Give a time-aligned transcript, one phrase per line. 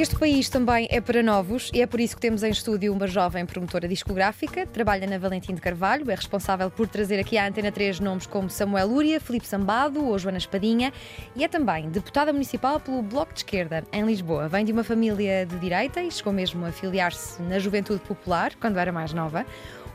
[0.00, 3.06] Este país também é para novos e é por isso que temos em estúdio uma
[3.06, 7.70] jovem promotora discográfica, trabalha na Valentim de Carvalho, é responsável por trazer aqui à Antena
[7.70, 10.90] 3 nomes como Samuel Lúria, Felipe Sambado ou Joana Espadinha
[11.36, 14.48] e é também deputada municipal pelo Bloco de Esquerda em Lisboa.
[14.48, 18.78] Vem de uma família de direita e chegou mesmo a filiar-se na Juventude Popular quando
[18.78, 19.44] era mais nova.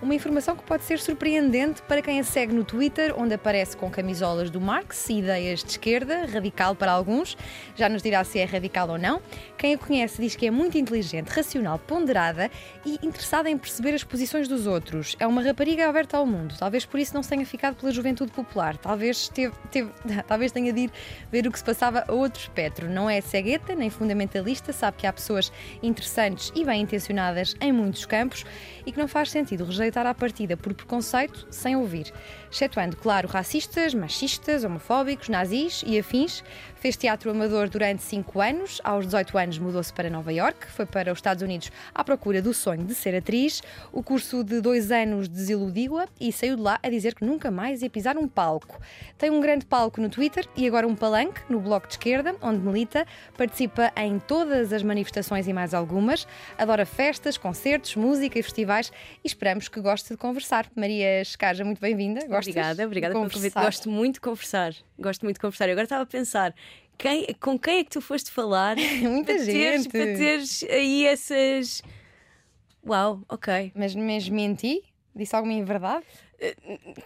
[0.05, 3.89] Uma informação que pode ser surpreendente para quem a segue no Twitter, onde aparece com
[3.89, 7.35] camisolas do Marx e ideias de esquerda, radical para alguns.
[7.75, 9.19] Já nos dirá se é radical ou não.
[9.57, 12.51] Quem a conhece diz que é muito inteligente, racional, ponderada
[12.85, 15.15] e interessada em perceber as posições dos outros.
[15.19, 16.53] É uma rapariga aberta ao mundo.
[16.55, 18.77] Talvez por isso não tenha ficado pela juventude popular.
[18.77, 19.90] Talvez, teve, teve,
[20.27, 20.91] talvez tenha de ir
[21.31, 22.87] ver o que se passava a outro espectro.
[22.87, 28.05] Não é cegueta nem fundamentalista, sabe que há pessoas interessantes e bem intencionadas em muitos
[28.05, 28.45] campos
[28.85, 32.12] e que não faz sentido rejeitar rejeitar à partida por preconceito sem ouvir,
[32.55, 36.41] excetuando, claro, racistas, machistas, homofóbicos, nazis e afins.
[36.75, 41.12] Fez teatro amador durante 5 anos, aos 18 anos mudou-se para Nova York, foi para
[41.12, 43.62] os Estados Unidos à procura do sonho de ser atriz.
[43.91, 47.81] O curso de dois anos desiludiu-a e saiu de lá a dizer que nunca mais
[47.81, 48.79] ia pisar um palco.
[49.17, 52.59] Tem um grande palco no Twitter e agora um palanque no Bloco de Esquerda, onde
[52.59, 58.91] milita, participa em todas as manifestações e mais algumas, adora festas, concertos, música e festivais
[59.23, 60.67] e esperamos que goste de conversar.
[60.75, 62.27] Maria Escaja, muito bem-vinda.
[62.49, 63.54] Obrigada, obrigada pelo convite.
[63.54, 64.74] Gosto muito de conversar.
[65.00, 65.68] Gosto muito de conversar.
[65.68, 66.53] Eu agora estava a pensar.
[66.97, 68.75] Quem, com quem é que tu foste falar?
[69.02, 69.53] Muita para gente.
[69.53, 71.81] Teres, para teres aí essas.
[72.85, 73.72] Uau, ok.
[73.75, 74.84] Mas, mas menti?
[75.16, 76.06] Disse alguma inverdade?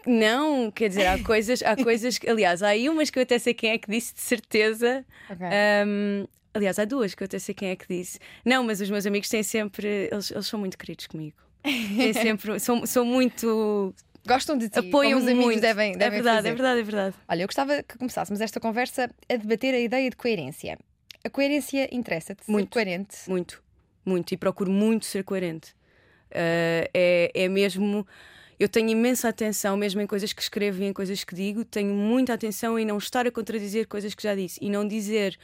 [0.06, 3.38] Não, quer dizer, há coisas, há coisas que, aliás, há aí umas que eu até
[3.38, 5.06] sei quem é que disse de certeza.
[5.30, 5.46] Ok.
[5.86, 8.19] Um, aliás, há duas que eu até sei quem é que disse.
[8.44, 10.09] Não, mas os meus amigos têm sempre.
[10.12, 11.38] Eles, eles são muito queridos comigo.
[11.63, 12.59] Têm sempre.
[12.59, 13.94] são, são muito.
[14.29, 16.47] Gostam de ti, Apoiam como os amigos devem, devem é verdade, fazer.
[16.47, 17.16] é verdade, é verdade.
[17.28, 20.78] Olha, eu gostava que começássemos esta conversa a debater a ideia de coerência.
[21.23, 22.45] A coerência interessa-te?
[22.45, 22.72] Ser Muito.
[22.72, 23.18] coerente?
[23.28, 23.63] Muito,
[24.06, 24.31] muito.
[24.31, 25.72] E procuro muito ser coerente.
[26.29, 28.06] Uh, é, é mesmo.
[28.59, 31.94] Eu tenho imensa atenção, mesmo em coisas que escrevo e em coisas que digo, tenho
[31.94, 35.39] muita atenção em não estar a contradizer coisas que já disse e não dizer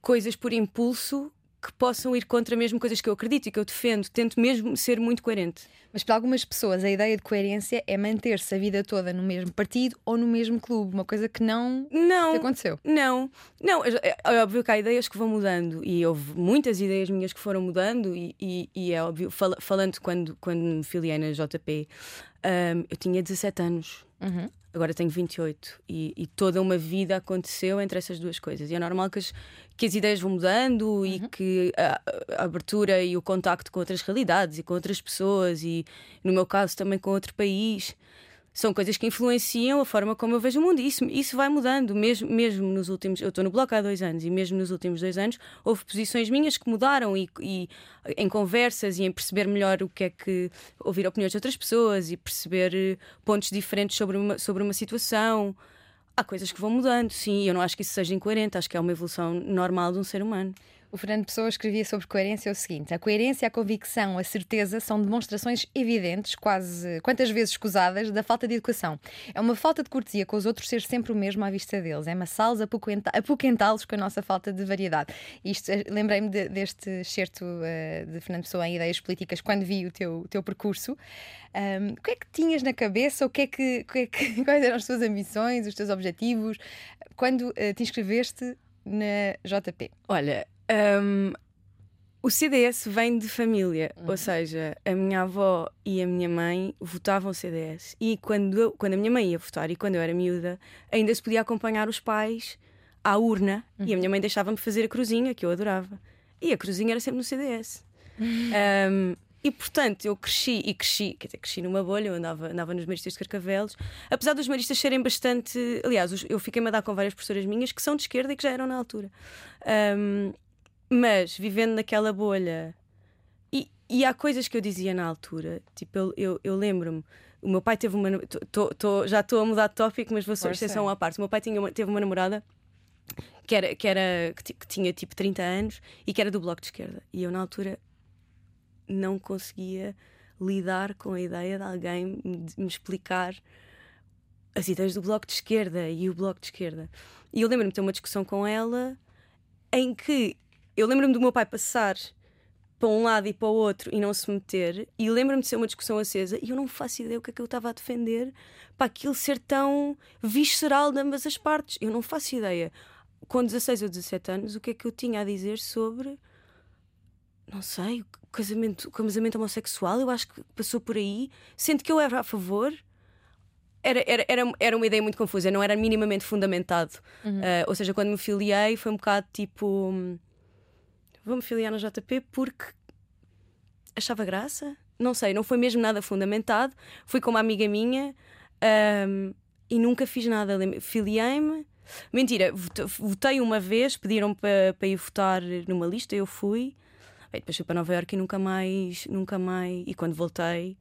[0.00, 1.30] coisas por impulso
[1.62, 4.08] que possam ir contra mesmo coisas que eu acredito e que eu defendo.
[4.08, 5.62] Tento mesmo ser muito coerente.
[5.92, 9.52] Mas para algumas pessoas a ideia de coerência é manter-se a vida toda no mesmo
[9.52, 12.30] partido ou no mesmo clube, uma coisa que não Não.
[12.32, 12.78] te aconteceu.
[12.84, 13.28] Não,
[13.60, 17.32] não, é, é óbvio que há ideias que vão mudando e houve muitas ideias minhas
[17.32, 21.32] que foram mudando e, e- e é óbvio, fala- falando quando, quando me filiei na
[21.32, 21.88] JP,
[22.44, 24.48] hum, eu tinha 17 anos, Uhum.
[24.72, 28.70] Agora tenho 28 e, e toda uma vida aconteceu entre essas duas coisas.
[28.70, 29.32] E é normal que as,
[29.76, 32.00] que as ideias vão mudando e que a,
[32.38, 35.84] a abertura e o contacto com outras realidades e com outras pessoas e,
[36.22, 37.96] no meu caso, também com outro país.
[38.52, 40.80] São coisas que influenciam a forma como eu vejo o mundo.
[40.80, 43.20] E Isso, isso vai mudando, mesmo, mesmo nos últimos.
[43.20, 46.28] Eu estou no bloco há dois anos e mesmo nos últimos dois anos houve posições
[46.28, 47.68] minhas que mudaram e, e
[48.16, 50.50] em conversas e em perceber melhor o que é que.
[50.80, 55.54] ouvir opiniões de outras pessoas e perceber eh, pontos diferentes sobre uma, sobre uma situação.
[56.16, 58.68] Há coisas que vão mudando, sim, e eu não acho que isso seja incoerente, acho
[58.68, 60.54] que é uma evolução normal de um ser humano.
[60.92, 65.00] O Fernando Pessoa escrevia sobre coerência o seguinte: a coerência, a convicção, a certeza são
[65.00, 68.98] demonstrações evidentes, quase quantas vezes escusadas, da falta de educação.
[69.32, 72.08] É uma falta de cortesia com os outros ser sempre o mesmo à vista deles.
[72.08, 72.14] É
[72.60, 75.14] apoquenta- apoquentá-los com a nossa falta de variedade.
[75.44, 79.86] Isto, eh, lembrei-me de- deste excerto eh, de Fernando Pessoa em Ideias Políticas quando vi
[79.86, 80.98] o teu, teu percurso.
[81.54, 83.24] Ahm, o que é que tinhas na cabeça?
[83.24, 86.58] O que é que, que é que- quais eram as tuas ambições, os teus objetivos,
[87.14, 89.90] quando eh, te inscreveste na JP?
[90.08, 90.46] Olha,
[91.02, 91.32] hum,
[92.22, 97.32] o CDS vem de família, ou seja, a minha avó e a minha mãe votavam
[97.32, 97.96] CDS.
[97.98, 100.58] E quando, eu- quando a minha mãe ia votar e quando eu era miúda,
[100.92, 102.58] ainda se podia acompanhar os pais
[103.02, 105.98] à urna e a minha mãe deixava-me fazer a cruzinha, que eu adorava.
[106.42, 107.82] E a cruzinha era sempre no CDS.
[108.18, 112.74] Hum, e portanto eu cresci e cresci, quer dizer, cresci numa bolha, eu andava, andava
[112.74, 113.74] nos maristas de Carcavelos,
[114.10, 115.58] apesar dos maristas serem bastante.
[115.82, 118.42] Aliás, eu fiquei-me a dar com várias professoras minhas que são de esquerda e que
[118.42, 119.10] já eram na altura.
[119.96, 120.34] Um,
[120.90, 122.74] mas vivendo naquela bolha.
[123.52, 127.04] E, e há coisas que eu dizia na altura, tipo, eu, eu, eu lembro-me.
[127.40, 128.18] O meu pai teve uma.
[128.50, 130.50] tô- tô- já estou a mudar de tópico, mas vou Força.
[130.64, 131.18] exceção à parte.
[131.18, 132.44] O meu pai tinha uma- teve uma namorada
[133.46, 136.60] que, era, que, era, que, que tinha tipo 30 anos e que era do Bloco
[136.60, 137.02] de Esquerda.
[137.12, 137.78] E eu, na altura,
[138.86, 139.96] não conseguia
[140.40, 143.34] lidar com a ideia de alguém me explicar
[144.54, 146.90] as ideias do Bloco de Esquerda e o Bloco de Esquerda.
[147.32, 148.98] E eu lembro-me de ter uma discussão com ela
[149.72, 150.36] em que
[150.80, 151.96] eu lembro-me do meu pai passar
[152.78, 155.56] para um lado e para o outro e não se meter, e lembro-me de ser
[155.56, 157.72] uma discussão acesa e eu não faço ideia o que é que eu estava a
[157.72, 158.32] defender
[158.76, 161.76] para aquilo ser tão visceral de ambas as partes.
[161.80, 162.72] Eu não faço ideia.
[163.28, 166.18] Com 16 ou 17 anos, o que é que eu tinha a dizer sobre.
[167.52, 168.02] Não sei,
[168.32, 171.28] casamento, casamento homossexual, eu acho que passou por aí.
[171.54, 172.72] Sendo que eu era a favor,
[173.82, 176.98] era, era, era, era uma ideia muito confusa, não era minimamente fundamentado.
[177.22, 177.40] Uhum.
[177.40, 180.18] Uh, ou seja, quando me filiei, foi um bocado tipo
[181.30, 182.66] vou-me filiar no JP porque
[183.94, 184.76] achava graça.
[184.98, 186.74] Não sei, não foi mesmo nada fundamentado.
[187.06, 188.14] Fui com uma amiga minha
[189.08, 189.32] um,
[189.70, 190.58] e nunca fiz nada.
[190.80, 191.66] Filiei-me.
[192.12, 192.52] Mentira,
[192.98, 196.76] votei uma vez, pediram para, para ir votar numa lista, eu fui.
[197.32, 199.84] Bem, depois fui para Nova Iorque e nunca mais, nunca mais.
[199.86, 200.76] E quando voltei,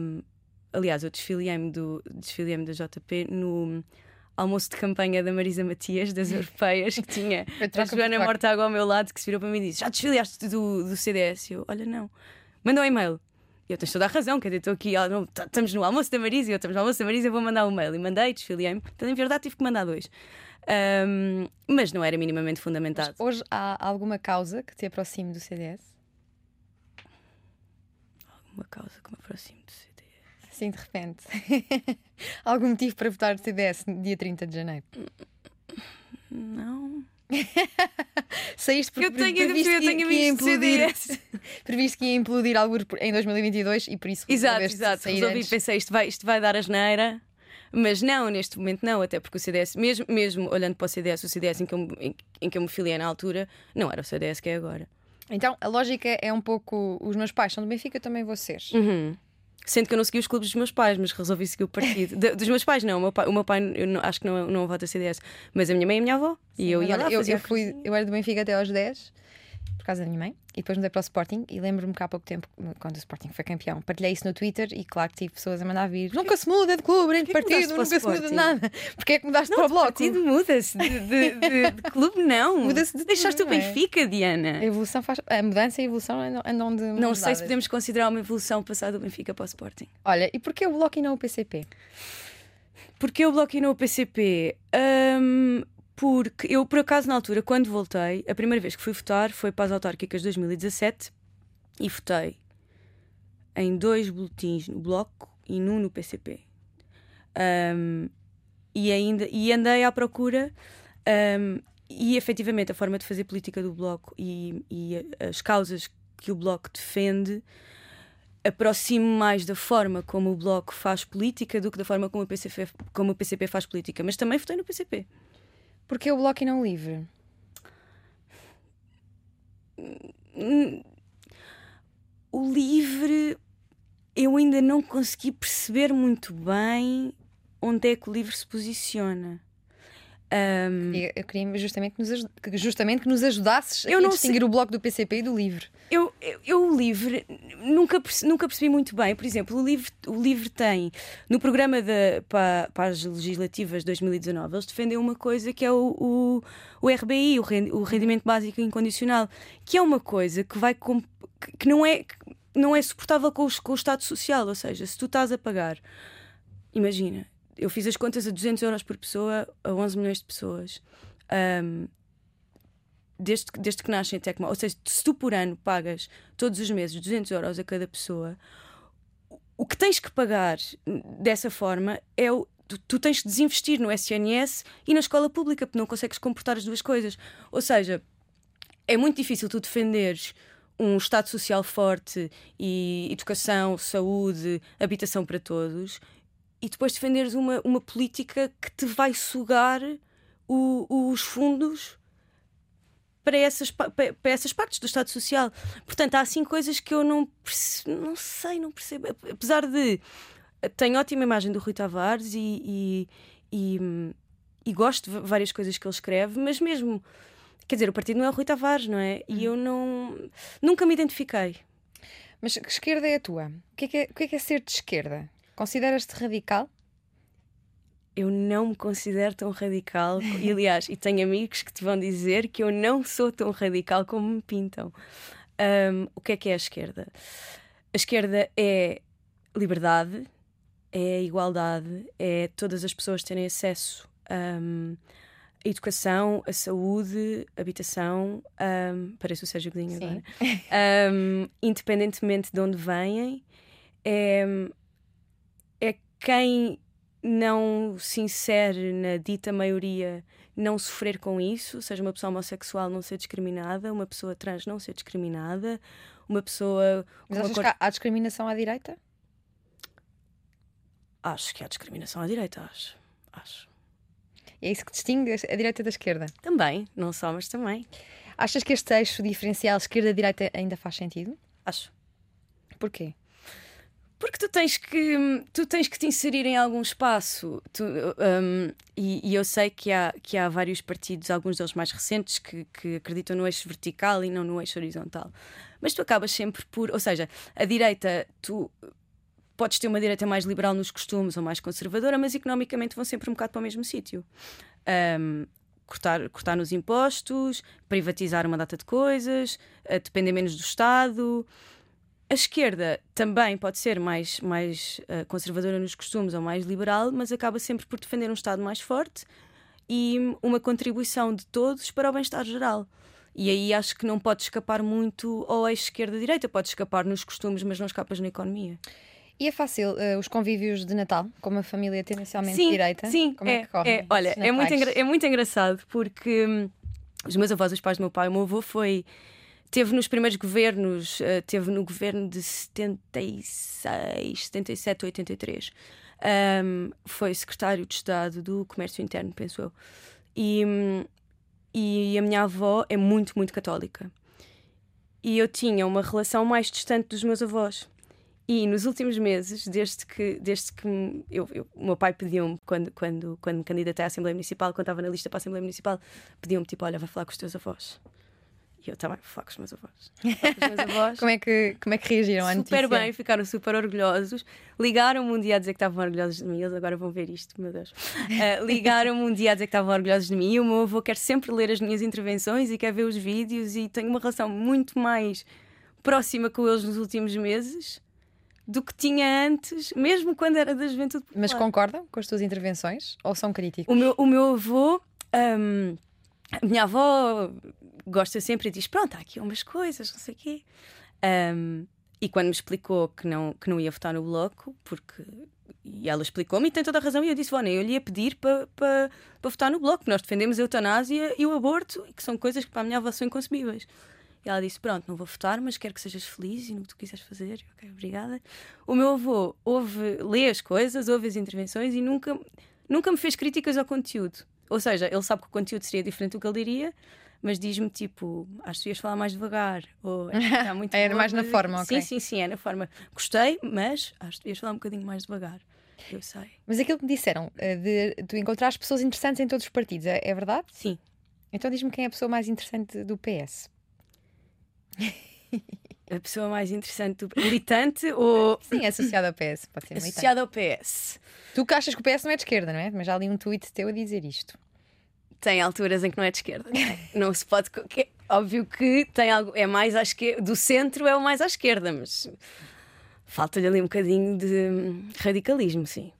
[0.00, 0.22] um,
[0.72, 1.72] aliás, eu desfiliei-me
[2.10, 3.84] desfiliei da JP no
[4.36, 8.84] almoço de campanha da Marisa Matias, das Europeias, que tinha a Joana Mortágua ao meu
[8.84, 11.50] lado, que se virou para mim e disse: Já desfiliaste do, do CDS?
[11.50, 12.10] Eu, olha, não.
[12.64, 13.20] Mandou um e-mail.
[13.68, 14.94] E eu tenho toda a razão, quer dizer, estou aqui,
[15.32, 17.40] tá, estamos no almoço da Marisa, e eu estamos no almoço da Marisa, eu vou
[17.40, 17.94] mandar um e-mail.
[17.94, 18.82] E mandei, desfiliei-me.
[18.94, 20.10] Então, em verdade, tive que mandar dois.
[21.06, 23.14] Um, mas não era minimamente fundamentado.
[23.18, 25.94] Mas hoje há alguma causa que te aproxime do CDS?
[28.46, 29.61] Alguma causa que me aproxime
[30.62, 30.62] do CDS?
[30.62, 31.98] Sim, de repente.
[32.44, 34.84] Algum motivo para votar no CDS no dia 30 de janeiro?
[36.30, 37.04] Não.
[38.56, 40.94] Saíste porque eu tenho, previste eu tenho que, ia implodir,
[41.64, 45.08] previsto que ia implodir algo em 2022 e por isso Exato, exato.
[45.08, 45.48] Resolvi, antes.
[45.48, 47.20] pensei, isto vai, isto vai dar asneira.
[47.74, 51.24] Mas não, neste momento não, até porque o CDS, mesmo, mesmo olhando para o CDS,
[51.24, 54.02] o CDS em que, eu, em, em que eu me filiei na altura, não era
[54.02, 54.86] o CDS que é agora.
[55.30, 58.36] Então a lógica é um pouco: os meus pais são do Benfica, eu também vou
[58.36, 58.60] ser.
[58.74, 59.16] Uhum.
[59.64, 62.16] Sendo que eu não segui os clubes dos meus pais, mas resolvi seguir o partido.
[62.16, 62.98] De, dos meus pais, não.
[62.98, 65.20] O meu pai, o meu pai não, acho que não, não vota CDS.
[65.54, 66.36] Mas a minha mãe e a minha avó.
[66.56, 67.10] Sim, e eu ia lá.
[67.10, 69.12] Eu, eu, fui, eu era do Benfica até aos 10
[69.82, 71.44] por causa da minha mãe, e depois mudei para o Sporting.
[71.50, 72.48] E lembro-me que há pouco tempo,
[72.78, 75.64] quando o Sporting foi campeão, partilhei isso no Twitter e claro que tive pessoas a
[75.64, 78.70] mandar vir: nunca se muda de clube, nem de partido, nunca se muda de nada.
[78.94, 79.86] Porque é que mudaste não, para o bloco?
[79.86, 82.58] partido muda-se, de, de, de, de, clube não.
[82.58, 83.50] Muda-se de Deixaste o é?
[83.50, 84.60] Benfica, Diana.
[84.60, 86.84] A, evolução faz, a mudança e a evolução andam de.
[86.84, 89.88] Não sei se podemos considerar uma evolução passar do Benfica para o Sporting.
[90.04, 91.66] Olha, e porquê o bloco e não o PCP?
[93.00, 94.56] Porque o bloco e não o PCP?
[95.20, 99.30] Um, porque eu, por acaso, na altura, quando voltei, a primeira vez que fui votar
[99.30, 101.12] foi para as autárquicas de 2017
[101.80, 102.36] e votei
[103.54, 106.40] em dois boletins no Bloco e num no PCP.
[107.76, 108.08] Um,
[108.74, 110.52] e, ainda, e andei à procura
[111.38, 116.32] um, e efetivamente a forma de fazer política do Bloco e, e as causas que
[116.32, 117.42] o Bloco defende
[118.44, 122.26] aproximo mais da forma como o Bloco faz política do que da forma como o
[122.26, 124.02] PCP, como o PCP faz política.
[124.02, 125.06] Mas também votei no PCP.
[125.92, 127.06] Porque o Bloco e não Livre?
[132.32, 133.36] O Livre
[134.16, 137.12] eu ainda não consegui perceber muito bem
[137.60, 139.38] onde é que o Livre se posiciona.
[140.32, 144.46] Um, eu queria justamente que, nos, justamente que nos ajudasses eu a distinguir sei.
[144.46, 145.66] o bloco do PCP e do LIVRE.
[145.90, 147.26] Eu, eu, eu o LIVRE
[147.58, 149.14] nunca, percebi, nunca percebi muito bem.
[149.14, 150.90] Por exemplo, o LIVRE, o LIVRE tem,
[151.28, 155.70] no programa de, para, para as legislativas de 2019, eles defendem uma coisa que é
[155.70, 156.42] o, o,
[156.80, 157.42] o RBI, o,
[157.76, 159.28] o Rendimento Básico Incondicional,
[159.66, 160.74] que é uma coisa que vai
[161.58, 162.06] que não é,
[162.54, 164.46] não é suportável com, os, com o Estado Social.
[164.46, 165.76] Ou seja, se tu estás a pagar,
[166.72, 167.26] imagina,
[167.62, 170.82] eu fiz as contas a 200 euros por pessoa a 11 milhões de pessoas.
[171.32, 171.86] Um,
[173.18, 174.42] desde, desde que nascem até que.
[174.42, 178.36] Ou seja, se tu por ano pagas todos os meses 200 euros a cada pessoa,
[179.56, 180.58] o que tens que pagar
[181.20, 182.46] dessa forma é o.
[182.66, 186.56] Tu, tu tens que desinvestir no SNS e na escola pública, porque não consegues comportar
[186.56, 187.18] as duas coisas.
[187.50, 188.02] Ou seja,
[188.88, 190.34] é muito difícil tu defenderes
[190.78, 196.00] um Estado social forte e educação, saúde, habitação para todos
[196.62, 199.82] e depois defenderes uma, uma política que te vai sugar
[200.46, 201.98] o, os fundos
[203.24, 205.52] para essas, para essas partes do Estado Social.
[205.84, 207.28] Portanto, há assim coisas que eu não,
[207.86, 209.08] não sei, não percebo.
[209.30, 210.00] Apesar de.
[210.76, 213.08] Tenho ótima imagem do Rui Tavares e, e,
[213.52, 213.80] e,
[214.64, 217.02] e gosto de várias coisas que ele escreve, mas mesmo.
[217.66, 219.22] Quer dizer, o partido não é o Rui Tavares, não é?
[219.28, 219.40] E uhum.
[219.40, 220.30] eu não.
[220.60, 221.56] Nunca me identifiquei.
[222.40, 223.46] Mas que esquerda é a tua?
[223.72, 225.30] O que é, que é, o que é, que é ser de esquerda?
[225.56, 226.68] Consideras-te radical?
[228.14, 230.20] Eu não me considero tão radical.
[230.22, 234.04] e, aliás, e tenho amigos que te vão dizer que eu não sou tão radical
[234.04, 234.92] como me pintam.
[235.60, 237.06] Um, o que é que é a esquerda?
[237.92, 239.02] a esquerda é
[239.54, 240.26] liberdade,
[240.90, 244.96] é igualdade, é todas as pessoas terem acesso um,
[245.64, 248.42] à educação, à saúde, habitação.
[248.94, 250.22] Um, parece o Sérgio Godinho agora.
[251.12, 253.44] Um, independentemente de onde vêm,
[254.04, 254.46] é
[256.24, 256.78] quem
[257.22, 260.24] não se insere na dita maioria
[260.56, 264.66] não sofrer com isso, ou seja, uma pessoa homossexual não ser discriminada, uma pessoa trans
[264.66, 265.80] não ser discriminada,
[266.28, 268.96] uma pessoa Mas achas cor- que há, há discriminação à direita?
[271.22, 272.96] Acho que há discriminação à direita, acho.
[273.32, 273.68] Acho.
[274.60, 276.26] É isso que distingue a direita da esquerda.
[276.42, 277.86] Também, não só, mas também.
[278.36, 281.38] Achas que este eixo diferencial esquerda-direita ainda faz sentido?
[281.64, 281.92] Acho.
[282.78, 283.14] Porquê?
[284.22, 287.60] Porque tu tens que tu tens que te inserir em algum espaço.
[287.72, 291.90] Tu, um, e, e eu sei que há, que há vários partidos, alguns deles mais
[291.90, 295.28] recentes, que, que acreditam no eixo vertical e não no eixo horizontal.
[295.80, 296.92] Mas tu acabas sempre por.
[296.92, 298.70] Ou seja, a direita, tu
[299.56, 303.28] podes ter uma direita mais liberal nos costumes ou mais conservadora, mas economicamente vão sempre
[303.28, 304.24] um bocado para o mesmo sítio.
[305.18, 305.46] Um,
[305.84, 309.58] cortar, cortar nos impostos, privatizar uma data de coisas,
[310.04, 311.44] depender menos do Estado.
[312.32, 317.30] A esquerda também pode ser mais, mais uh, conservadora nos costumes ou mais liberal, mas
[317.30, 319.26] acaba sempre por defender um Estado mais forte
[319.86, 322.86] e uma contribuição de todos para o bem-estar geral.
[323.36, 327.62] E aí acho que não pode escapar muito ao eixo esquerda-direita, pode escapar nos costumes,
[327.62, 328.78] mas não escapas na economia.
[329.38, 333.10] E é fácil uh, os convívios de Natal, com uma família tendencialmente sim, direita?
[333.10, 336.70] Sim, Como é, que correm é, olha, é muito, é muito engraçado porque hum,
[337.26, 339.04] os meus avós, os pais do meu pai, o meu avô foi.
[339.72, 345.70] Teve nos primeiros governos, eh, teve no governo de 76, 77 ou 83.
[346.64, 349.72] Hum, foi secretário de Estado do Comércio Interno, penso eu.
[350.36, 350.62] E,
[351.74, 354.10] e a minha avó é muito, muito católica.
[355.22, 357.88] E eu tinha uma relação mais distante dos meus avós.
[358.46, 360.86] E nos últimos meses, desde que, desde que
[361.30, 364.80] eu, eu- o meu pai pediu-me, quando, quando, quando me candidatei à Assembleia Municipal, quando
[364.82, 365.98] estava na lista para a Assembleia Municipal,
[366.42, 367.98] pediu-me tipo: Olha, vai falar com os teus avós.
[368.86, 370.12] E eu também falar com os meus avós.
[370.22, 371.18] Com os meus avós.
[371.18, 372.88] Como é que, como é que reagiram à super notícia?
[372.88, 374.44] bem, ficaram super orgulhosos.
[374.78, 376.60] Ligaram-me um dia a dizer que estavam orgulhosos de mim.
[376.60, 377.94] Eles agora vão ver isto, meu Deus.
[378.26, 380.54] Ah, Ligaram-me um dia a dizer que estavam orgulhosos de mim.
[380.54, 383.76] E o meu avô quer sempre ler as minhas intervenções e quer ver os vídeos.
[383.76, 385.44] E tenho uma relação muito mais
[386.02, 388.00] próxima com eles nos últimos meses
[388.66, 391.40] do que tinha antes, mesmo quando era da juventude popular.
[391.40, 393.16] Mas concordam com as tuas intervenções?
[393.22, 393.92] Ou são críticos?
[393.92, 395.00] O meu, o meu avô,
[395.58, 395.96] hum,
[396.60, 397.50] a minha avó
[398.06, 400.62] gosta sempre e diz: Pronto, há aqui umas coisas, não sei o quê.
[401.54, 401.86] Hum,
[402.20, 405.24] e quando me explicou que não, que não ia votar no bloco, porque.
[405.84, 407.24] E ela explicou-me e tem toda a razão.
[407.24, 410.22] E eu disse: Vona, eu lhe ia pedir para pa, pa votar no bloco, nós
[410.22, 413.26] defendemos a eutanásia e o aborto, que são coisas que para a minha avó são
[413.26, 413.86] inconcebíveis.
[414.44, 416.88] E ela disse: Pronto, não vou votar, mas quero que sejas feliz e no que
[416.88, 417.64] tu quiseres fazer.
[417.74, 418.40] Ok, obrigada.
[418.86, 422.38] O meu avô ouve, lê as coisas, ouve as intervenções e nunca,
[422.88, 424.44] nunca me fez críticas ao conteúdo.
[424.68, 426.94] Ou seja, ele sabe que o conteúdo seria diferente do que ele diria,
[427.42, 429.82] mas diz-me tipo: Acho que tu ias falar mais devagar.
[430.02, 432.00] Ou "Acho que está muito Era boa, mais na mas-" forma, ok.
[432.00, 432.88] Sim, sim, sim, é na forma.
[433.12, 435.60] Gostei, mas acho que tu ias falar um bocadinho mais devagar.
[436.10, 436.50] Eu sei.
[436.66, 440.06] Mas aquilo que me disseram eh, de tu encontrares pessoas interessantes em todos os partidos,
[440.06, 440.66] é, é verdade?
[440.72, 440.98] Sim.
[441.52, 443.70] Então diz-me quem é a pessoa mais interessante do PS.
[446.10, 449.98] A pessoa mais interessante do militante ou Sim, é associada ao PS, pode ser militante.
[450.10, 451.18] associada ao PS.
[451.54, 452.90] Tu que achas que o PS não é de esquerda, não é?
[452.90, 454.58] Mas já li um tweet teu a dizer isto.
[455.42, 456.70] Tem alturas em que não é de esquerda.
[457.14, 457.68] Não se pode.
[457.70, 459.52] que- Óbvio que tem algo.
[459.54, 460.40] É mais à esquerda.
[460.40, 462.30] Do centro é o mais à esquerda, mas
[463.26, 464.70] falta-lhe ali um bocadinho de
[465.18, 466.12] radicalismo, sim.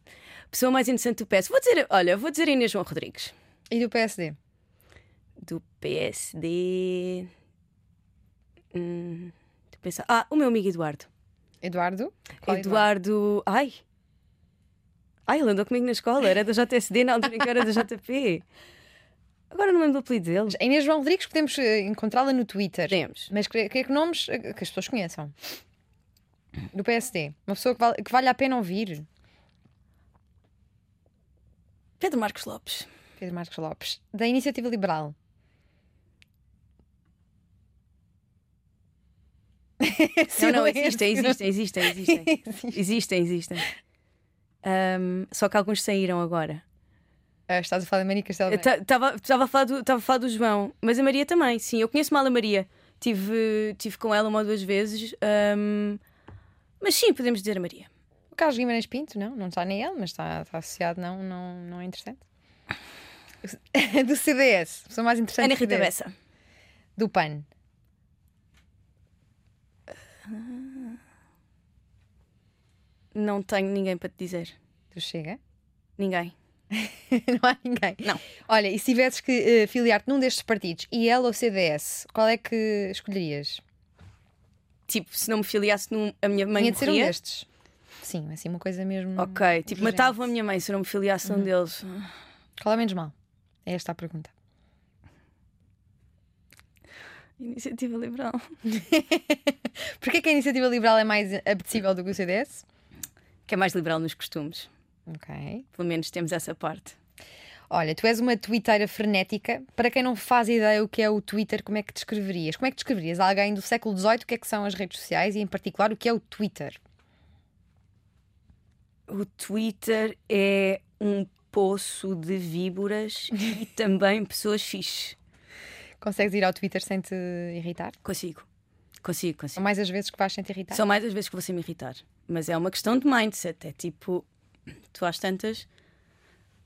[0.51, 1.49] Pessoa mais interessante do PS.
[1.49, 3.33] Vou dizer, olha, vou dizer Inês João Rodrigues.
[3.71, 4.35] E do PSD?
[5.41, 7.27] Do PSD.
[8.75, 9.31] Hum,
[9.81, 10.05] pensar.
[10.09, 11.05] Ah, o meu amigo Eduardo.
[11.63, 12.13] Eduardo?
[12.41, 13.43] Qual Eduardo.
[13.47, 13.73] Ai!
[15.27, 17.71] Ai, ele andou comigo na escola, era da JSD, na altura em que era da
[17.71, 18.43] JP.
[19.53, 20.57] Agora não lembro do apelido dele.
[20.59, 22.89] A Inês João Rodrigues podemos eh, encontrá-la no Twitter.
[22.89, 23.29] Podemos.
[23.31, 25.33] Mas queria queria que nomes eh, que as pessoas conheçam.
[26.73, 27.35] Do PSD.
[27.47, 29.05] Uma pessoa que vale, que vale a pena ouvir.
[31.99, 32.89] Pedro Marcos Lopes.
[33.19, 34.01] Pedro Marcos Lopes.
[34.13, 35.15] Da Iniciativa Liberal.
[40.41, 42.25] Não, não, existem, existem, existem, existem.
[42.27, 42.81] Existe.
[42.81, 43.59] Existem, existem.
[44.65, 46.63] Ahm, só que alguns saíram agora.
[47.57, 48.69] Ah, estás a falar da Maria Castelo Branco.
[49.17, 51.79] Estava a, falar do- a falar do João, mas a Maria também, sim.
[51.81, 52.67] Eu conheço mal a Maria.
[53.01, 55.15] Tive, tive com ela uma ou duas vezes.
[55.21, 55.99] ahm,
[56.81, 57.87] mas sim, podemos dizer a Maria.
[58.31, 61.55] O Carlos Guimarães Pinto, não, não está nem ele, mas está, está associado, não, não,
[61.65, 62.19] não é interessante.
[64.07, 65.47] Do CDS, pessoa mais interessante.
[65.47, 65.77] Ana Rita.
[65.79, 66.13] Bessa.
[66.97, 67.43] Do PAN.
[73.15, 74.51] Não tenho ninguém para te dizer.
[74.91, 75.39] Tu chega?
[75.99, 76.35] Ninguém.
[77.29, 77.97] não há ninguém.
[78.01, 78.19] Não.
[78.49, 82.37] Olha, e se tivesses que uh, filiar-te num destes partidos, IL ou CDS, qual é
[82.37, 83.61] que escolherias?
[84.87, 87.07] Tipo, se não me filiasse num, a minha mãe Tinha de ser um morria?
[87.07, 87.45] destes.
[88.03, 89.21] Sim, assim uma coisa mesmo.
[89.21, 89.83] Ok, tipo, urgente.
[89.83, 91.39] matavam a minha mãe se eu não me filiasse Uhum.
[91.39, 91.85] num deles.
[92.63, 93.13] Qual é menos mal?
[93.65, 94.29] É esta a pergunta.
[97.41, 98.33] Iniciativa Liberal.
[100.01, 102.65] Porquê que a iniciativa liberal é mais apetecível do que o CDS?
[103.47, 104.69] Que é mais liberal nos costumes.
[105.07, 105.65] Ok.
[105.73, 106.97] Pelo menos temos essa parte.
[107.75, 109.63] Olha, tu és uma twitteira frenética.
[109.75, 112.57] Para quem não faz ideia o que é o Twitter, como é que descreverias?
[112.57, 115.01] Como é que descreverias alguém do século XVIII o que é que são as redes
[115.01, 116.79] sociais e, em particular, o que é o Twitter?
[119.09, 125.17] O Twitter é um poço de víboras e também pessoas fixe.
[125.99, 127.15] Consegues ir ao Twitter sem te
[127.57, 127.93] irritar?
[128.03, 128.43] Consigo.
[129.03, 129.55] Consigo, consigo.
[129.55, 130.75] São mais as vezes que vais sem te irritar?
[130.75, 131.95] São mais as vezes que você me irritar.
[132.29, 133.67] Mas é uma questão de mindset.
[133.67, 134.25] É tipo,
[134.93, 135.67] tu às tantas.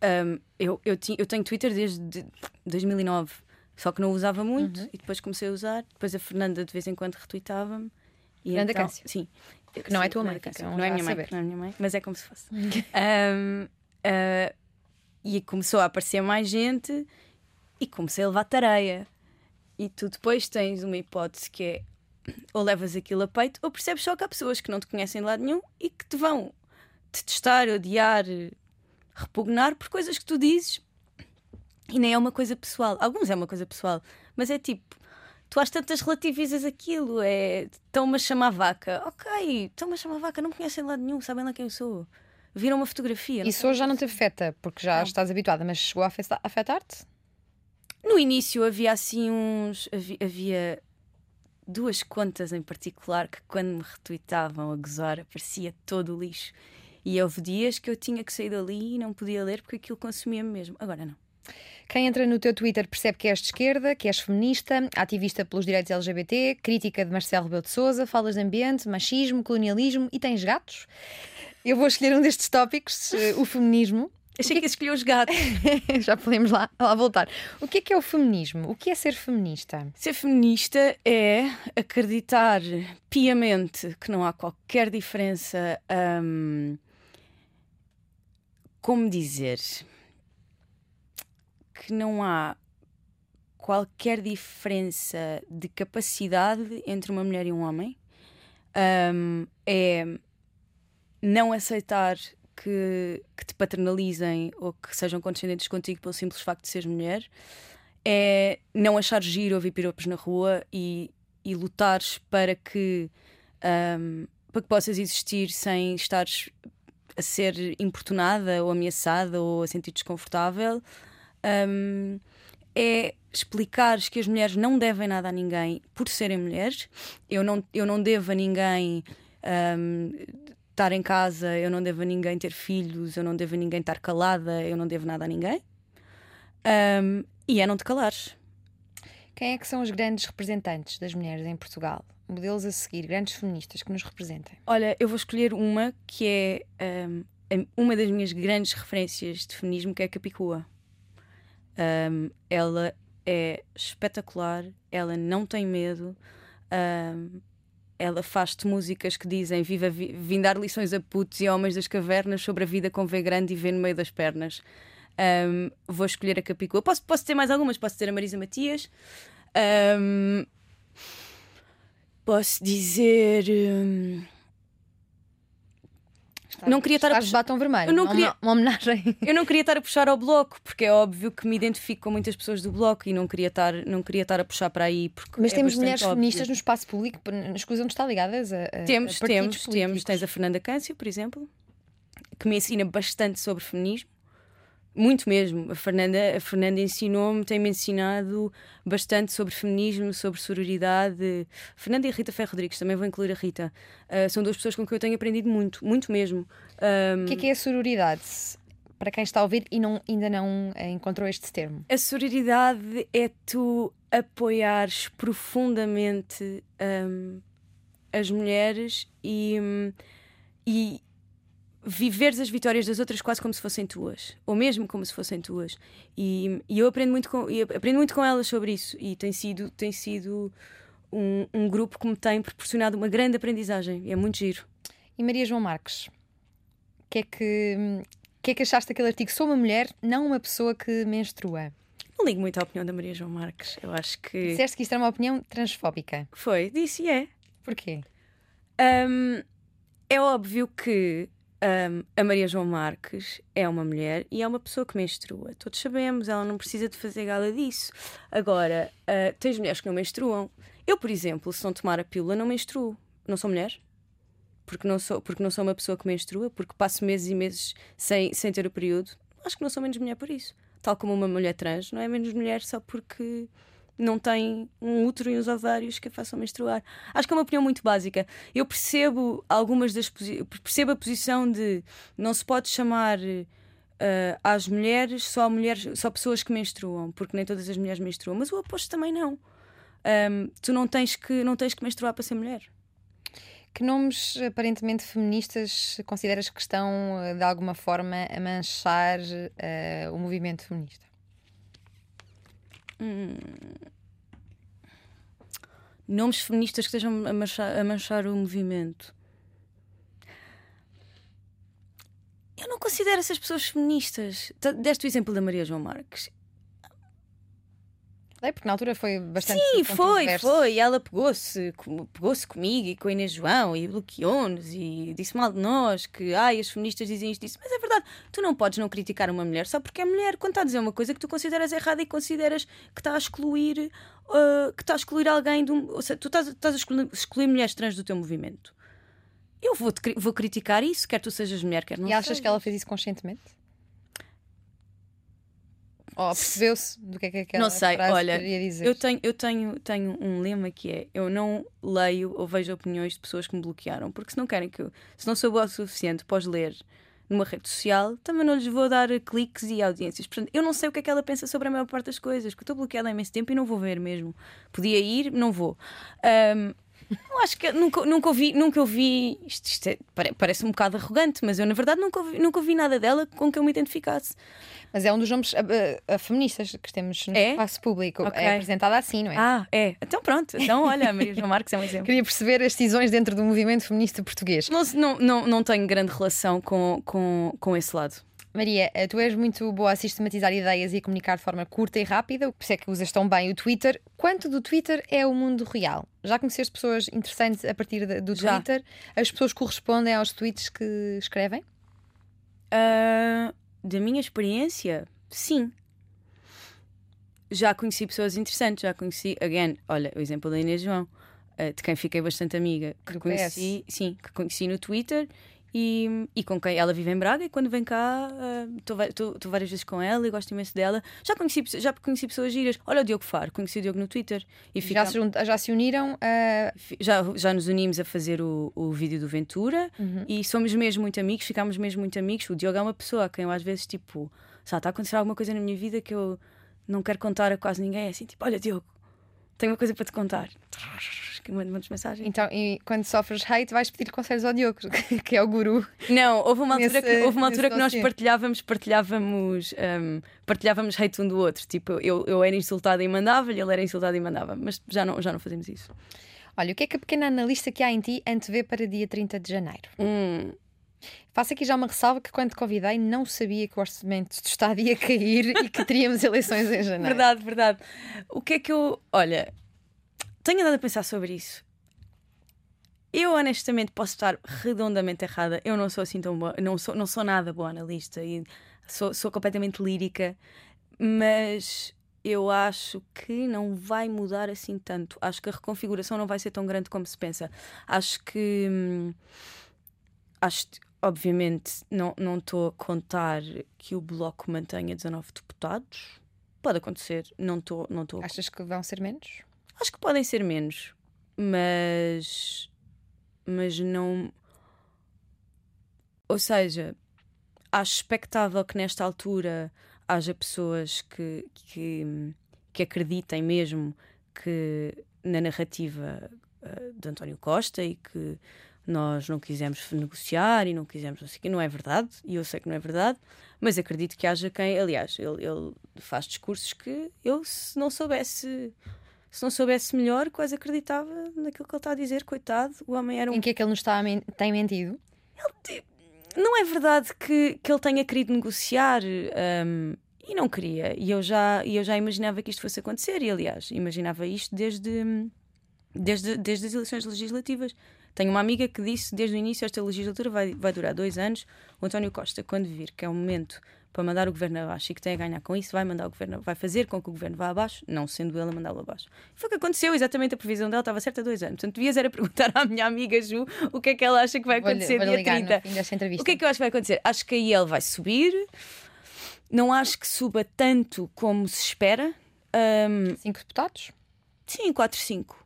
[0.03, 2.25] hum, eu, eu, ti- eu tenho Twitter desde
[2.65, 3.33] 2009,
[3.76, 4.88] só que não usava muito Uhum.
[4.93, 5.83] e depois comecei a usar.
[5.93, 7.91] Depois a Fernanda de vez em quando retweetava-me.
[8.43, 9.09] Fernanda então, Câncio.
[9.09, 9.26] Sim.
[9.73, 10.59] Que não é Sim, tua mãe, Câncio.
[10.65, 12.47] ficam Não é minha mãe, não é minha mãe, mas é como se fosse.
[12.55, 13.69] Hum,
[14.05, 14.55] ah,
[15.25, 17.07] e começou a aparecer mais gente
[17.81, 19.07] e comecei a levar tareia.
[19.79, 21.83] E tu depois tens uma hipótese que é
[22.55, 25.21] ou levas aquilo a peito ou percebes só que há pessoas que não te conhecem
[25.21, 26.53] de lado nenhum e que te vão
[27.13, 28.25] detestar, odiar,
[29.15, 30.81] repugnar por coisas que tu dizes
[31.89, 32.97] e nem é uma coisa pessoal.
[33.01, 34.03] Alguns é uma coisa pessoal,
[34.37, 34.97] mas é tipo,
[35.49, 39.03] tu às tantas relativizas aquilo, é estão-me a chamar vaca.
[39.07, 41.71] Ok, estão-me a chamar vaca, não me conhecem de lado nenhum, sabem lá quem eu
[41.71, 42.07] sou.
[42.55, 43.47] Viram uma fotografia.
[43.47, 45.03] Isso hoje já não te afeta, porque já Não.
[45.03, 47.05] estás habituada, mas chegou a afeta- afetar-te?
[48.03, 49.89] No início havia assim uns.
[50.23, 50.83] Havia,
[51.69, 56.53] duas contas em particular que, quando me retweetavam a gozar, aparecia todo o lixo.
[57.09, 59.97] E houve dias que eu tinha que sair dali e não podia ler porque aquilo
[59.97, 60.75] consumia-me mesmo.
[60.77, 61.15] Agora não.
[61.88, 65.64] Quem entra no teu Twitter percebe que és de esquerda, que és feminista, ativista pelos
[65.64, 70.42] direitos LGBT, crítica de Marcelo Rebelo de Sousa, falas de ambiente, machismo, colonialismo e tens
[70.42, 70.88] gatos?
[71.64, 74.11] Eu vou escolher um destes tópicos, eh, o feminismo.
[74.37, 75.37] Achei que escolhi os gatos.
[76.03, 77.29] Já podemos lá, lá voltar.
[77.61, 78.69] O que é que é o feminismo?
[78.69, 79.87] O que é ser feminista?
[79.95, 82.61] Ser feminista é acreditar
[83.09, 85.81] piamente que não há qualquer diferença.
[86.21, 86.77] hum,
[88.87, 89.59] como dizer?
[91.75, 92.57] Que não há
[93.59, 97.96] qualquer diferença de capacidade entre uma mulher e um homem.
[99.12, 100.07] Hum, é
[101.20, 102.16] não aceitar
[102.55, 107.29] que, que te paternalizem ou que sejam condescendentes contigo pelo simples facto de seres mulher
[108.05, 111.11] é não achar giro ouvir piropos na rua e,
[111.44, 113.11] e lutares para que,
[113.61, 116.51] ahm, para que possas existir sem estares
[117.16, 120.83] a ser importunada ou ameaçada ou a sentir desconfortável.
[121.42, 122.18] Ahm,
[122.74, 126.88] é explicares que as mulheres não devem nada a ninguém por serem mulheres.
[127.29, 129.02] Eu não, eu não devo a ninguém
[129.42, 130.11] ahm,
[130.70, 133.81] estar em casa, eu não devo a ninguém ter filhos, eu não devo a ninguém
[133.81, 135.62] estar calada, eu não devo nada a ninguém.
[136.64, 138.37] Ahm, e é não te calares.
[139.35, 142.05] Quem é que são os grandes representantes das mulheres em Portugal?
[142.29, 144.59] Modelos a seguir, grandes feministas que nos representem.
[144.67, 149.95] Olha, eu vou escolher uma que é a- uma das minhas grandes referências de feminismo,
[149.95, 150.67] que é a Capicua.
[151.79, 156.17] Ahm, ela é espetacular, ela não tem medo,
[156.71, 157.39] ahm,
[157.99, 161.87] ela faz-te músicas que dizem Viva, vi, vim dar lições a putos e homens das
[161.87, 164.62] cavernas sobre a vida com V grande e V no meio das pernas.
[165.19, 166.83] Ahm, vou escolher a Capicua.
[166.83, 168.91] Posso, posso ter mais algumas, posso ter a Marisa Matias.
[169.55, 170.45] Ahm,
[172.27, 173.45] posso dizer.
[173.49, 174.23] hum,
[176.67, 177.91] Não queria estar a de batom vermelho.
[177.91, 179.17] Eu não uma, queria- uma homenagem.
[179.27, 182.11] eu não queria estar a puxar ao bloco, porque é óbvio que me identifico com
[182.11, 185.09] muitas pessoas do bloco e não queria estar, não queria estar a puxar para aí.
[185.11, 186.17] Porque Mas é temos mulheres óbvio.
[186.17, 187.21] feministas no espaço público,
[187.55, 189.65] escusam de estar ligadas a, a Temos, a temos, temos.
[189.67, 190.05] políticos.
[190.05, 191.49] Tens a Fernanda Câncio, por exemplo,
[192.39, 194.09] que me ensina bastante sobre feminismo.
[194.96, 195.70] Muito mesmo.
[195.70, 198.50] A Fernanda, a Fernanda ensinou-me, tem-me ensinado
[198.85, 201.46] bastante sobre feminismo, sobre sororidade.
[201.76, 203.70] Fernanda e a Rita Ferro Rodrigues, também vou incluir a Rita.
[204.09, 206.46] Ah, são duas pessoas com quem eu tenho aprendido muito, muito mesmo.
[206.80, 208.22] Ahm, O que é que é a sororidade?
[208.98, 211.85] Para quem está a ouvir e não, ainda não eh, encontrou este termo.
[211.87, 217.40] A sororidade é tu apoiares profundamente hum,
[218.11, 219.59] as mulheres e,
[220.66, 221.02] e
[221.87, 225.40] viveres as vitórias das outras quase como se fossem tuas, ou mesmo como se fossem
[225.40, 225.79] tuas.
[226.18, 229.70] E, e eu aprendo muito, com, aprendo muito com elas sobre isso, e tem sido,
[229.70, 230.53] tem sido
[231.12, 234.66] um, um grupo que me tem proporcionado uma grande aprendizagem, é muito giro.
[235.16, 236.11] E Maria João Marques?
[237.09, 238.03] que é que,
[238.42, 239.31] que é que achaste daquele artigo?
[239.31, 241.72] Sou uma mulher, não uma pessoa que menstrua.
[242.18, 243.79] Não ligo muito à opinião da Maria João Marques.
[243.83, 244.49] Eu acho que.
[244.49, 246.29] Disseste que isto era uma opinião transfóbica.
[246.33, 247.29] Foi, disse e é.
[247.62, 248.03] Porquê?
[248.81, 249.42] Um,
[250.09, 251.29] é óbvio que
[251.62, 255.55] um, a Maria João Marques é uma mulher e é uma pessoa que menstrua.
[255.59, 257.92] Todos sabemos, ela não precisa de fazer gala disso.
[258.31, 260.51] Agora, uh, tens mulheres que não menstruam.
[260.87, 262.97] Eu, por exemplo, se não tomar a pílula, não menstruo.
[263.27, 263.81] Não sou mulher.
[264.66, 267.75] Porque não sou, porque não sou uma pessoa que menstrua, porque passo meses e meses
[267.97, 269.12] sem, sem ter o período.
[269.45, 270.55] Acho que não sou menos mulher por isso.
[270.83, 273.49] Tal como uma mulher trans, não é menos mulher só porque
[273.98, 276.82] não tem um útero e uns ovários que a façam menstruar.
[277.14, 278.26] Acho que é uma opinião muito básica.
[278.54, 280.11] Eu percebo algumas das
[280.62, 281.82] percebo a posição de
[282.16, 283.18] não se pode chamar
[283.96, 288.38] uh, às mulheres só mulheres, só pessoas que menstruam, porque nem todas as mulheres menstruam,
[288.38, 289.38] mas o oposto também não.
[290.30, 292.62] Um, tu não tens que não tens que menstruar para ser mulher.
[293.74, 300.18] Que nomes aparentemente feministas consideras que estão eh, de alguma forma a manchar uh, o
[300.18, 301.04] movimento feminista?
[303.00, 303.37] Hum.
[306.09, 309.14] Nomes feministas que estejam a manchar, a manchar o movimento.
[312.56, 314.52] Eu não considero essas pessoas feministas.
[314.80, 316.30] Deste o exemplo da Maria João Marques.
[318.42, 319.61] É porque na altura foi bastante.
[319.61, 320.79] Sim, foi, foi.
[320.79, 321.72] Ela pegou-se
[322.12, 326.35] pegou comigo e com a Inês João e bloqueou-nos e disse mal de nós que
[326.35, 327.59] ai, as feministas dizem isto, isso.
[327.62, 330.51] Mas é verdade, tu não podes não criticar uma mulher só porque é mulher quando
[330.51, 333.90] está a dizer uma coisa que tu consideras errada e consideras que está a excluir
[334.29, 337.09] uh, que está a excluir alguém de um, ou seja, tu estás, estás a excluir,
[337.12, 338.75] excluir mulheres trans do teu movimento.
[339.62, 342.40] Eu vou, vou criticar isso, quer tu sejas mulher, quer não E achas sejas.
[342.40, 343.56] que ela fez isso conscientemente?
[346.16, 348.87] Ou percebeu-se do que é que aquela não sei, frase olha, queria dizer?
[348.87, 353.12] Eu tenho, eu tenho, tenho um lema que é: eu não leio ou vejo opiniões
[353.12, 355.64] de pessoas que me bloquearam, porque se não querem que eu, se não sou boa
[355.66, 356.74] o suficiente, podes ler
[357.29, 360.26] numa rede social, também não lhes vou dar cliques e audiências.
[360.26, 362.18] Portanto, eu não sei o que é que ela pensa sobre a maior parte das
[362.18, 364.35] coisas, porque estou bloqueada há imenso tempo e não vou ver mesmo.
[364.72, 365.76] Podia ir, não vou.
[366.24, 366.72] Um,
[367.11, 369.99] eu acho que nunca, nunca ouvi, nunca ouvi isto, isto é,
[370.37, 373.51] parece um bocado arrogante, mas eu na verdade nunca ouvi, nunca ouvi nada dela com
[373.51, 374.35] que eu me identificasse.
[374.92, 377.51] Mas é um dos nomes a, a feministas que temos no é?
[377.51, 378.23] espaço público.
[378.25, 378.42] Okay.
[378.42, 379.37] É apresentada assim, não é?
[379.37, 379.95] Ah, é.
[380.01, 380.57] Então pronto.
[380.59, 382.07] Então olha, a Maria João Marques é um exemplo.
[382.07, 384.69] Queria perceber as decisões dentro do movimento feminista português.
[384.69, 388.14] Não, não, não, não tenho grande relação com, com, com esse lado.
[388.57, 391.99] Maria, eh, tu és muito boa a sistematizar ideias e a comunicar de forma curta
[391.99, 394.01] e rápida, por isso é que usas tão bem o Twitter.
[394.16, 396.09] Quanto do Twitter é o mundo real?
[396.25, 398.55] Já conheceste pessoas interessantes a partir do Já.
[398.55, 398.83] Twitter?
[399.14, 400.85] As pessoas correspondem aos tweets que
[401.19, 401.62] escrevem?
[402.73, 405.71] Uh, da minha experiência, sim.
[407.51, 411.83] Já conheci pessoas interessantes, já conheci, again, olha, o exemplo da Inês João, uh, de
[411.83, 415.29] quem fiquei bastante amiga, que Do conheci, sim, que conheci no Twitter
[415.79, 418.31] e, e com quem ela vive em Braga e quando vem cá
[418.79, 418.97] estou
[419.33, 421.03] uh, várias vezes com ela e gosto imenso dela.
[421.23, 422.79] Já conheci, já conheci pessoas giras.
[422.87, 424.43] Olha o Diogo Faro, conheci o Diogo no Twitter.
[424.75, 426.73] E já, se junt, já se uniram a.
[426.99, 430.25] Já, já nos unimos a fazer o, o vídeo do Ventura Uhum.
[430.27, 432.49] e somos mesmo muito amigos, ficámos mesmo muito amigos.
[432.49, 434.33] O Diogo é uma pessoa a quem eu às vezes, tipo,
[434.65, 436.41] sabe, está a acontecer alguma coisa na minha vida que eu
[436.89, 438.07] não quero contar a quase ninguém.
[438.07, 438.87] É assim, tipo, olha, Diogo,
[439.59, 440.49] tenho uma coisa para te contar.
[441.46, 442.26] Que mando muitas mensagens.
[442.26, 444.80] Então, e quando sofres hate, vais pedir conselhos ao Diogo,
[445.24, 445.87] que é o guru.
[446.11, 450.98] Não, houve uma altura Nesse- que, houve uma altura que nós partilhávamos, partilhávamos, um, partilhávamos
[451.00, 451.64] hate um do outro.
[451.68, 454.56] Tipo, eu, eu era insultada e mandava-lhe, ele era insultado e mandava.
[454.56, 455.88] Mas já não, já não fazemos isso.
[456.56, 459.06] Olha, o que é que a pequena analista que há em ti antevê para dia
[459.06, 459.88] 30 de janeiro?
[460.00, 460.50] Hum,
[461.32, 464.46] Faço aqui já uma ressalva que quando te convidei não sabia que o orçamento do
[464.46, 467.14] Estado ia cair e que teríamos eleições em janeiro.
[467.14, 467.78] verdade, verdade.
[468.30, 468.98] O que é que eu.
[469.12, 469.52] Olha,
[470.46, 471.64] tenho andado a pensar sobre isso.
[473.12, 475.61] Eu honestamente posso estar redondamente errada.
[475.64, 478.44] Eu não sou assim tão boa, não sou, não sou nada boa analista e
[478.87, 480.37] sou, sou completamente lírica,
[480.98, 485.18] mas eu acho que não vai mudar assim tanto.
[485.20, 487.50] Acho que a reconfiguração não vai ser tão grande como se pensa.
[487.85, 488.68] Acho que.
[488.70, 489.14] hum,
[490.40, 490.68] acho,
[491.02, 493.42] obviamente, não estou a contar
[493.76, 496.20] que o Bloco mantenha 19 deputados.
[496.62, 499.45] Pode acontecer, não estou não Achas que vão ser menos?
[499.81, 500.95] Acho que podem ser menos,
[501.37, 502.71] mas.
[503.45, 504.33] Mas não.
[506.29, 506.97] Ou seja,
[507.71, 509.71] acho expectável que nesta altura
[510.09, 512.35] haja pessoas que, que,
[512.73, 513.95] que acreditem mesmo
[514.35, 516.31] que na narrativa
[516.62, 518.39] eh, de António Costa e que
[518.87, 521.49] nós não quisemos negociar e não quisemos não sei quê.
[521.49, 523.19] Não é verdade, e eu sei que não é verdade,
[523.61, 528.73] mas acredito que haja quem, aliás, ele, ele faz discursos que eu, se não soubesse
[529.37, 533.20] se não soubesse melhor, quase acreditava naquilo que ele está a dizer, coitado, o homem
[533.20, 533.35] era um.
[533.35, 534.99] Em que é que ele nos está men- tem mentido?
[536.35, 539.03] não é verdade que, que ele tenha querido negociar.
[539.05, 539.94] Um,
[540.27, 540.99] e não queria.
[540.99, 543.20] E eu, já, eu já imaginava que isto fosse acontecer.
[543.22, 545.05] E, aliás, imaginava isto desde,
[545.94, 547.77] desde, desde as eleições legislativas.
[548.14, 551.46] Tenho uma amiga que disse desde o início esta legislatura vai, vai durar dois anos.
[551.79, 553.61] O António Costa, quando vir que é o momento
[553.96, 556.11] para mandar o governo abaixo e que tem a ganhar com isso, vai mandar o
[556.11, 559.06] governo, vai fazer com que o governo vá abaixo, não sendo ele a mandá-lo abaixo.
[559.35, 561.54] Foi o que aconteceu, exatamente a previsão dela estava certa há dois anos.
[561.54, 564.46] Portanto, devias era perguntar à minha amiga Ju o que é que ela acha que
[564.46, 565.62] vai acontecer vou, vou dia 30.
[566.20, 567.00] O que é que eu acho que vai acontecer?
[567.02, 568.35] Acho que aí ele vai subir.
[569.50, 572.12] Não acho que suba tanto como se espera.
[572.54, 573.92] Um, cinco deputados?
[574.46, 575.42] Sim, quatro, cinco.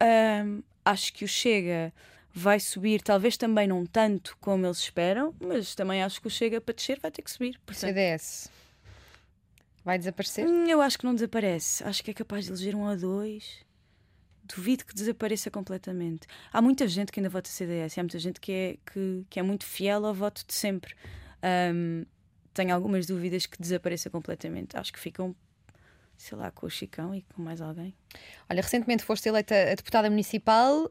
[0.00, 1.92] Um, acho que o Chega
[2.32, 6.60] vai subir, talvez também não tanto como eles esperam, mas também acho que o Chega
[6.60, 7.58] para descer vai ter que subir.
[7.64, 7.88] Portanto...
[7.88, 8.50] CDS
[9.84, 10.46] vai desaparecer?
[10.46, 11.82] Hum, eu acho que não desaparece.
[11.84, 13.64] Acho que é capaz de eleger um a dois.
[14.44, 16.26] Duvido que desapareça completamente.
[16.52, 19.42] Há muita gente que ainda vota CDS, há muita gente que é, que, que é
[19.42, 20.94] muito fiel ao voto de sempre.
[21.74, 22.04] Um,
[22.52, 24.76] tenho algumas dúvidas que desapareça completamente.
[24.76, 25.34] Acho que ficam
[26.16, 27.94] sei lá, com o Chicão e com mais alguém.
[28.48, 30.90] Olha, recentemente foste eleita deputada municipal.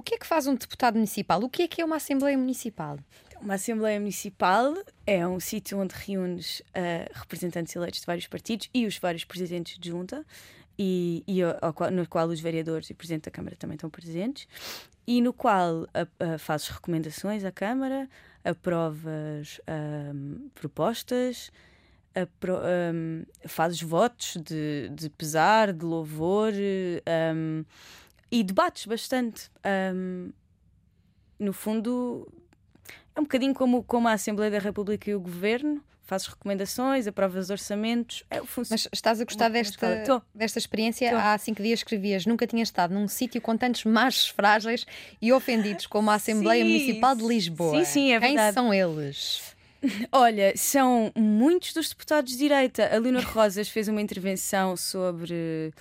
[0.00, 1.42] O que é que faz um deputado municipal?
[1.42, 2.98] O que é que é uma Assembleia Municipal?
[3.38, 4.72] Uma Assembleia Municipal
[5.06, 9.78] é um sítio onde reúnes uh, representantes eleitos de vários partidos e os vários presidentes
[9.78, 10.24] de junta,
[10.78, 14.48] e, e ao, no qual os vereadores e o presidente da Câmara também estão presentes,
[15.06, 18.08] e no qual uh, uh, fazes recomendações à Câmara,
[18.42, 19.60] aprovas
[20.14, 21.52] um, propostas,
[22.14, 26.54] apro um, fazes votos de, de pesar, de louvor.
[27.36, 27.66] Um,
[28.30, 29.50] e debates bastante.
[29.94, 30.30] Um,
[31.38, 32.30] no fundo,
[33.14, 35.82] é um bocadinho como, como a Assembleia da República e o Governo.
[36.02, 38.24] Fazes recomendações, aprovas orçamentos.
[38.28, 41.08] É, Mas estás a gostar desta, desta experiência?
[41.08, 41.16] Tô.
[41.16, 44.84] Há cinco dias escrevias: nunca tinha estado num sítio com tantos machos frágeis
[45.22, 47.78] e ofendidos como a Assembleia sim, Municipal de Lisboa.
[47.78, 48.54] Sim, sim, é Quem verdade.
[48.54, 49.54] são eles?
[50.10, 52.92] Olha, são muitos dos deputados de direita.
[52.92, 55.72] A Leonor Rosas fez uma intervenção sobre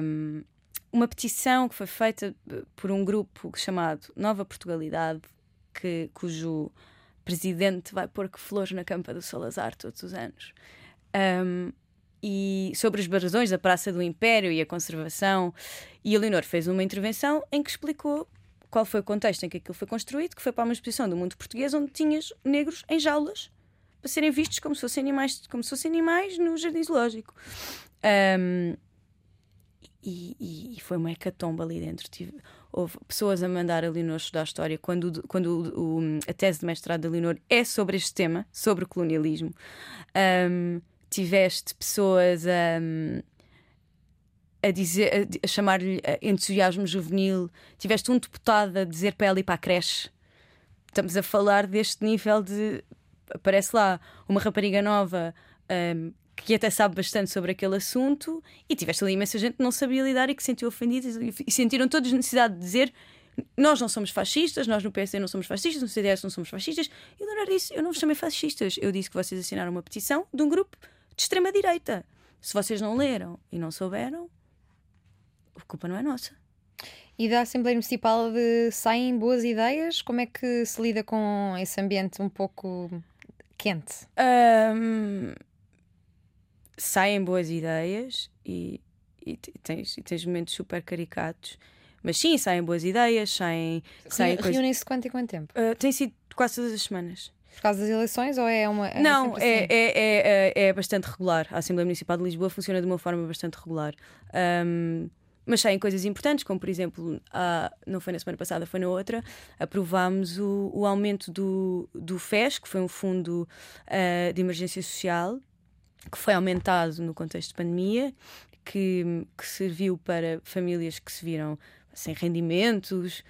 [0.00, 0.42] um,
[0.92, 5.22] uma petição que foi feita eh, por um grupo chamado Nova Portugalidade,
[5.74, 6.70] que, cujo
[7.24, 10.52] presidente vai pôr que flores na campa do Salazar todos os anos.
[11.14, 11.72] Um,
[12.22, 15.52] e sobre os barrosões da Praça do Império e a conservação.
[16.04, 18.26] E a Leonor fez uma intervenção em que explicou
[18.70, 21.16] qual foi o contexto em que aquilo foi construído, que foi para uma exposição do
[21.16, 23.50] mundo português onde tinhas negros em jaulas
[24.06, 27.34] para serem vistos como se fossem animais, como se fossem animais no jardim zoológico.
[28.38, 28.76] Um,
[30.08, 32.08] e, e, foi uma hecatomba ali dentro.
[32.08, 32.32] Tive,
[32.72, 36.66] houve pessoas a mandar a Leonor estudar história quando, quando o, o, a tese de
[36.66, 39.50] mestrado da Leonor é sobre este tema, sobre o colonialismo.
[40.48, 42.78] Um, tiveste pessoas a,
[44.62, 47.50] a dizer, a, a chamar-lhe entusiasmo juvenil.
[47.76, 50.08] Tiveste um deputado a dizer para ela ir para a creche.
[50.86, 52.84] Estamos a falar deste nível de.
[53.28, 55.34] Aparece lá uma rapariga nova
[55.96, 59.72] um, que até sabe bastante sobre aquele assunto, e tiveste ali imensa gente que não
[59.72, 61.08] sabia lidar e que se sentiu ofendida
[61.46, 62.92] e sentiram todos necessidade de dizer
[63.56, 66.88] nós não somos fascistas, nós no PSD não somos fascistas, no CDS não somos fascistas.
[67.18, 69.82] E o Leonardo disse: Eu não vos chamei fascistas, eu disse que vocês assinaram uma
[69.82, 70.76] petição de um grupo
[71.14, 72.04] de extrema-direita.
[72.40, 74.30] Se vocês não leram e não souberam,
[75.54, 76.32] a culpa não é nossa.
[77.18, 80.02] E da Assembleia Municipal de, saem boas ideias?
[80.02, 82.90] Como é que se lida com esse ambiente um pouco
[83.56, 84.06] quente?
[84.18, 85.32] Um,
[86.76, 88.80] saem boas ideias e,
[89.24, 91.58] e, tens, e tens momentos super caricatos.
[92.02, 93.82] Mas sim, saem boas ideias, saem.
[94.08, 95.52] saem Reúnem-se quanto e quanto tempo?
[95.58, 97.32] Uh, tem sido quase todas as semanas.
[97.56, 98.88] Por causa das eleições ou é uma.
[98.88, 99.44] É Não, assim?
[99.44, 101.48] é, é, é, é, bastante regular.
[101.50, 103.94] A Assembleia Municipal de Lisboa funciona de uma forma bastante regular.
[104.64, 105.08] Um,
[105.46, 108.88] mas saem coisas importantes, como por exemplo, a, não foi na semana passada, foi na
[108.88, 109.22] outra,
[109.58, 113.48] aprovámos o, o aumento do, do FES, que foi um fundo
[113.86, 115.38] uh, de emergência social,
[116.10, 118.14] que foi aumentado no contexto de pandemia,
[118.64, 121.58] que, que serviu para famílias que se viram
[121.92, 123.22] sem rendimentos,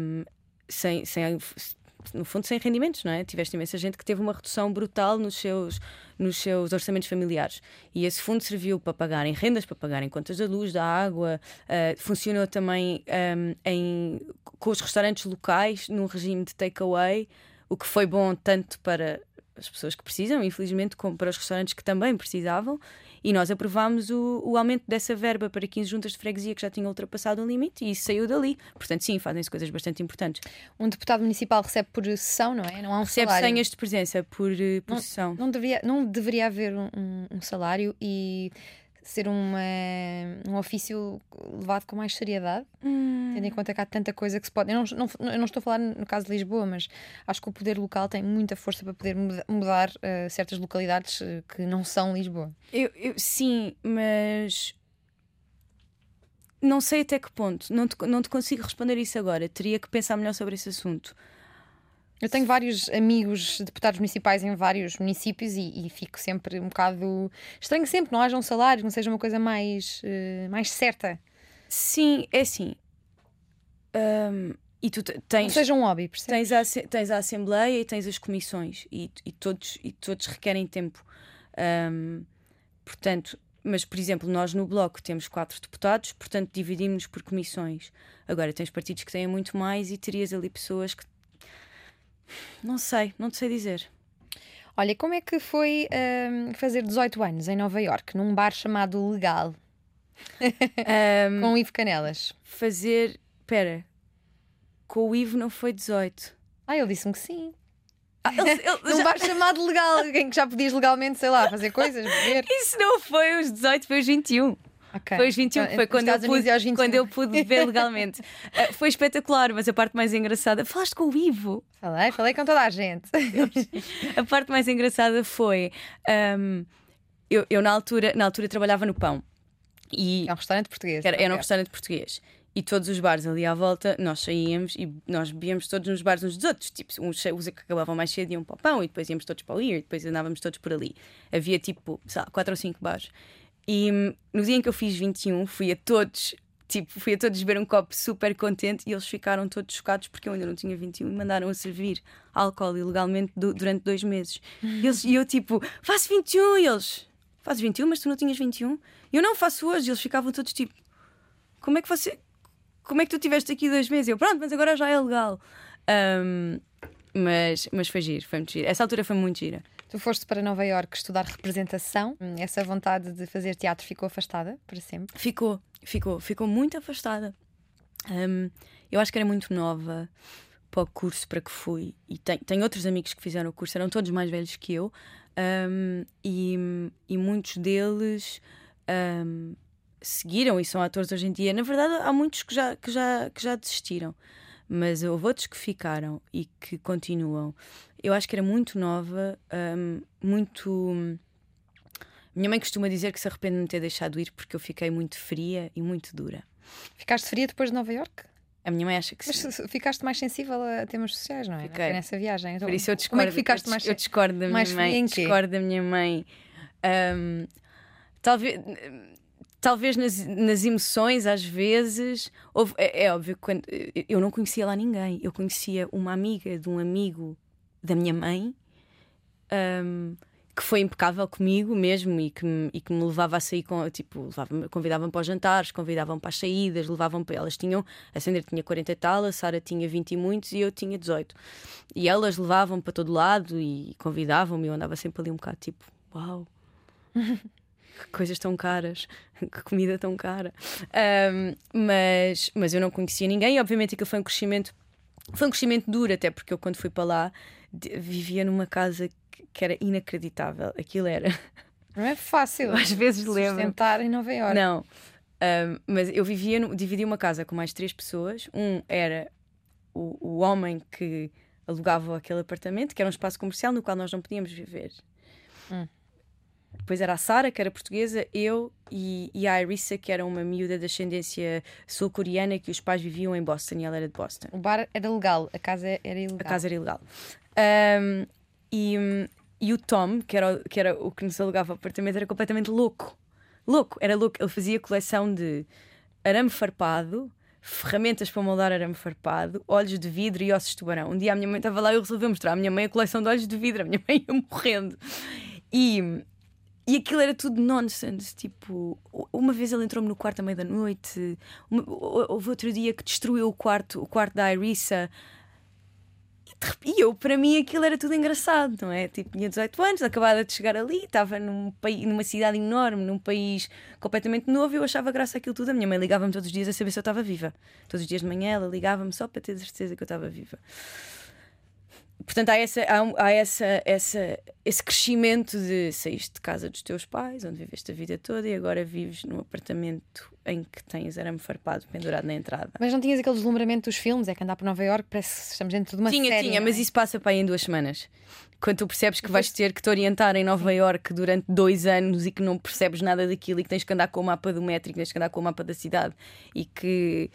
[0.00, 0.24] um,
[0.68, 1.38] sem, sem,
[2.14, 3.24] no fundo, sem rendimentos, não é?
[3.24, 5.80] Tiveste imensa gente que teve uma redução brutal nos seus,
[6.18, 7.60] nos seus orçamentos familiares.
[7.94, 11.98] E esse fundo serviu para pagarem rendas, para pagarem contas da luz, da água, uh,
[12.00, 13.04] funcionou também
[13.36, 14.20] um, em,
[14.58, 17.28] com os restaurantes locais, num regime de takeaway,
[17.68, 19.20] o que foi bom tanto para
[19.60, 22.80] as pessoas que precisam, infelizmente, como para os restaurantes que também precisavam,
[23.22, 26.70] e nós aprovámos o, o aumento dessa verba para 15 juntas de freguesia que já
[26.70, 28.56] tinham ultrapassado o limite e isso saiu dali.
[28.74, 30.40] Portanto, sim, fazem-se coisas bastante importantes.
[30.78, 32.80] Um deputado municipal recebe por sessão, não é?
[32.80, 33.48] Não há um recebe salário.
[33.48, 35.34] senhas de presença por, eh, por não, sessão.
[35.34, 38.50] Não deveria, não deveria haver um, um salário e
[39.10, 39.58] ser uma,
[40.48, 41.20] um ofício
[41.58, 43.32] levado com mais seriedade, Hum.
[43.34, 44.70] tendo em conta que há tanta coisa que se pode.
[44.72, 44.84] Eu não,
[45.18, 46.88] não, eu não estou a falar no caso de Lisboa, mas
[47.26, 51.20] acho que o poder local tem muita força para poder muda- mudar eh, certas localidades
[51.22, 52.52] eh, que não são Lisboa.
[52.72, 54.74] Eu, eu- sim, mas
[56.62, 57.72] não sei até que ponto.
[57.72, 59.48] Não te, não te consigo responder isso agora.
[59.48, 61.14] Teria que pensar melhor sobre esse assunto.
[62.20, 67.32] Eu tenho vários amigos deputados municipais em vários municípios e, e fico sempre um bocado
[67.60, 71.18] estranho sempre não haja um salário, não seja uma coisa mais, eh, mais certa,
[71.68, 72.74] Sim, é assim.
[73.94, 76.48] Hum, e tu te- não tens, seja um hobby, percebes?
[76.48, 80.66] tens, a, tens a Assembleia e tens as comissões e, e todos, e todos requerem
[80.66, 81.04] tempo.
[81.90, 82.24] Hum,
[82.84, 87.92] portanto, mas por exemplo, nós no Bloco temos quatro deputados, portanto dividimos-nos por comissões.
[88.26, 91.04] Agora tens partidos que têm muito mais e terias ali pessoas que.
[92.62, 93.86] Não sei, não te sei dizer.
[94.76, 99.08] Olha, como é que foi ahm, fazer 18 anos em Nova York, num bar chamado
[99.10, 99.54] Legal,
[100.40, 102.32] Hum, com o Ivo Canelas?
[102.42, 103.18] fazer.
[103.40, 103.84] Espera,
[104.86, 106.36] com o Ivo não foi 18.
[106.66, 107.52] Ah, ele disse-me que sim.
[108.22, 111.48] Ah, ele- ele Num já- bar chamado Legal, em que já podias legalmente, sei lá,
[111.50, 112.44] fazer coisas, beber.
[112.48, 114.56] Isso não foi os 18, foi os 21.
[114.94, 115.16] Ok.
[115.16, 116.76] Foi os 21, Então, foi quando eu, pude, é aos 21.
[116.76, 118.20] quando eu pude beber legalmente.
[118.52, 120.64] Ah, foi espetacular, mas a parte mais engraçada.
[120.64, 121.62] Falaste com o Ivo.
[121.80, 123.08] Falei, falei com toda a gente.
[124.16, 125.70] A parte mais engraçada foi.
[126.08, 126.64] ahm,
[127.30, 129.22] eu, eu na, altura, na altura trabalhava no pão.
[129.92, 131.04] E É um restaurante português.
[131.04, 131.38] era, era um Ok.
[131.38, 132.20] restaurante português.
[132.52, 136.24] E todos os bares ali à volta, nós saíamos e nós bebíamos todos nos bares
[136.24, 136.70] uns dos outros.
[136.72, 139.44] Tipo, uns, os que acabavam mais cedo iam para o pão e depois íamos todos
[139.44, 140.94] para o ir, e depois andávamos todos por ali.
[141.32, 143.08] Havia tipo, sei lá, quatro ou cinco bares.
[143.72, 143.90] E
[144.32, 146.34] no dia em que eu fiz 21, fui a todos,
[146.66, 150.28] tipo, fui a todos beber um copo super contente e eles ficaram todos chocados porque
[150.28, 152.00] eu ainda não tinha 21 e mandaram a servir
[152.34, 154.40] álcool ilegalmente du- durante dois meses.
[154.62, 157.06] E, eles, e eu, tipo, faço 21 e eles,
[157.42, 158.76] fazes 21, mas tu não tinhas 21?
[159.12, 159.88] E eu não faço hoje.
[159.88, 160.74] E eles ficavam todos tipo,
[161.60, 162.18] como é que você.
[162.82, 164.08] Como é que tu estiveste aqui dois meses?
[164.08, 165.40] Eu, pronto, mas agora já é legal.
[165.86, 166.58] Ahm,
[167.14, 168.66] mas, mas foi giro, foi muito giro.
[168.68, 169.62] Essa altura foi muito gira.
[169.90, 172.16] Tu foste para Nova Iorque estudar representação.
[172.20, 175.18] Hum, Essa vontade de fazer teatro ficou afastada para sempre.
[175.18, 177.34] Ficou, ficou, ficou muito afastada.
[178.08, 178.50] Ahm,
[178.90, 180.08] eu acho que era muito nova
[180.70, 181.92] para o curso para que fui.
[182.08, 184.92] E tem- tenho outros amigos que fizeram o curso, eram todos mais velhos que eu.
[185.36, 186.56] Ahm, e,
[187.08, 188.40] e muitos deles
[188.86, 189.54] ahm,
[190.00, 191.52] seguiram e são atores hoje em dia.
[191.52, 194.14] Na verdade, há muitos que já, que já, que já desistiram.
[194.72, 197.52] Mas houve outros que ficaram e que continuam.
[198.00, 201.18] Eu acho que era muito nova, ahm, muito.
[202.34, 204.88] Minha mãe costuma dizer que se arrepende de me ter deixado ir porque eu fiquei
[204.88, 206.44] muito fria e muito dura.
[206.96, 208.22] Ficaste fria depois de Nova Iorque?
[208.62, 209.50] A minha mãe acha que Mas sim.
[209.50, 211.62] se- ficaste mais sensível a temas sociais, não é?
[211.62, 211.86] Fiquei.
[211.86, 212.54] Foi nessa viagem.
[212.54, 213.22] Então, Por isso eu Como discordo.
[213.24, 215.04] é que ficaste eu, mais eu discordo da minha mais mãe.
[215.04, 216.24] Discordo da minha mãe.
[216.84, 217.46] Ahm,
[218.22, 218.60] talvez.
[219.60, 222.32] Talvez nas, nas emoções, às vezes.
[222.54, 223.62] houve- é, é óbvio quando,
[224.08, 225.20] eu não conhecia lá ninguém.
[225.22, 227.36] Eu conhecia uma amiga de um amigo
[227.82, 228.54] da minha mãe
[229.50, 230.14] ahm,
[230.56, 233.88] que foi impecável comigo mesmo e que, me, e que me levava a sair com.
[233.90, 234.28] Tipo,
[234.70, 237.36] convidavam para os jantares, convidavam para as saídas, levavam para.
[237.36, 237.84] Elas tinham.
[238.14, 240.96] A Sandra tinha 40 e tal, a Sara tinha 20 e muitos e eu tinha
[240.98, 241.34] 18.
[241.94, 244.68] E elas levavam para todo lado e convidavam-me.
[244.68, 246.46] Eu andava sempre ali um bocado tipo, uau,
[247.98, 249.06] que coisas tão caras,
[249.38, 250.52] que comida tão cara.
[250.92, 254.74] Ahm, mas, mas eu não conhecia ninguém e, obviamente, aquilo foi um crescimento.
[255.34, 257.32] Foi um crescimento duro, até porque eu, quando fui para lá,
[257.72, 260.72] vivia numa casa que, era inacreditável.
[260.78, 261.28] Aquilo era.
[261.94, 262.72] Não é fácil.
[262.76, 263.54] Às vezes lembro.
[263.54, 264.54] Sustentar em Nova Iorque.
[264.54, 264.84] Não.
[265.40, 268.48] Ahm, mas eu vivia, dividia uma casa com mais três pessoas.
[268.54, 269.30] Um era
[269.94, 271.30] o, o homem que
[271.66, 274.92] alugava aquele apartamento, que era um espaço comercial no qual nós não podíamos viver.
[275.70, 275.86] Hum.
[276.78, 280.42] Depois era a Sara, que era portuguesa, eu e, e a Irissa, que era uma
[280.42, 284.48] miúda de ascendência sul-coreana, que os pais viviam em Boston e ela era de Boston.
[284.52, 286.38] O bar era legal, a casa era ilegal.
[286.40, 287.00] A casa era ilegal.
[287.56, 288.26] Ahm,
[288.72, 288.96] e,
[289.60, 292.26] e o Tom, que era, o- que era o que nos alugava o apartamento, era
[292.26, 293.16] completamente louco.
[293.66, 294.36] Louco, era louco.
[294.40, 295.64] Ele fazia coleção de
[296.24, 297.30] arame farpado,
[297.60, 301.10] ferramentas para moldar arame farpado, olhos de vidro e ossos de tubarão.
[301.10, 302.88] Um dia a minha mãe estava lá e eu resolvi mostrar à minha mãe a
[302.88, 303.82] coleção de olhos de vidro.
[303.82, 304.96] A minha mãe ia morrendo.
[305.72, 306.22] E,
[306.92, 308.34] e aquilo era tudo nonsense.
[308.34, 308.98] Tipo,
[309.32, 311.38] uma vez ele entrou-me no quarto à meia da noite.
[311.70, 315.10] Uma- Houve outro dia que destruiu o quarto, o quarto da Irissa.
[316.84, 319.08] E E eu, para mim, aquilo era tudo engraçado, não é?
[319.08, 323.18] Tipo, tinha 18 anos, acabada de chegar ali, estava num país, numa cidade enorme, num
[323.18, 325.70] país completamente novo, e eu achava graça aquilo tudo.
[325.70, 327.54] A minha mãe ligava-me todos os dias a saber se eu estava viva.
[327.88, 330.58] Todos os dias de manhã ela ligava-me só para ter certeza que eu estava viva.
[332.24, 337.04] Portanto, há, essa, há, há, essa, essa, esse crescimento de saíste de casa dos teus
[337.04, 341.38] pais, onde viveste a vida toda, e agora vives num apartamento em que tens arame
[341.38, 342.70] farpado pendurado na entrada.
[342.78, 344.28] Mas não tinhas aquele deslumbramento dos filmes?
[344.28, 346.40] É que andar por Nova York parece que estamos dentro de uma tinha, série.
[346.40, 346.80] Tinha, tinha, mas é?
[346.80, 348.08] isso passa para aí em duas semanas.
[348.60, 352.26] Quando tu percebes que vais ter que te orientar em Nova York durante dois anos
[352.26, 354.60] e que não percebes nada daquilo e que tens que andar com o mapa do
[354.60, 356.14] metro e que tens que andar com o mapa da cidade
[356.54, 357.30] e que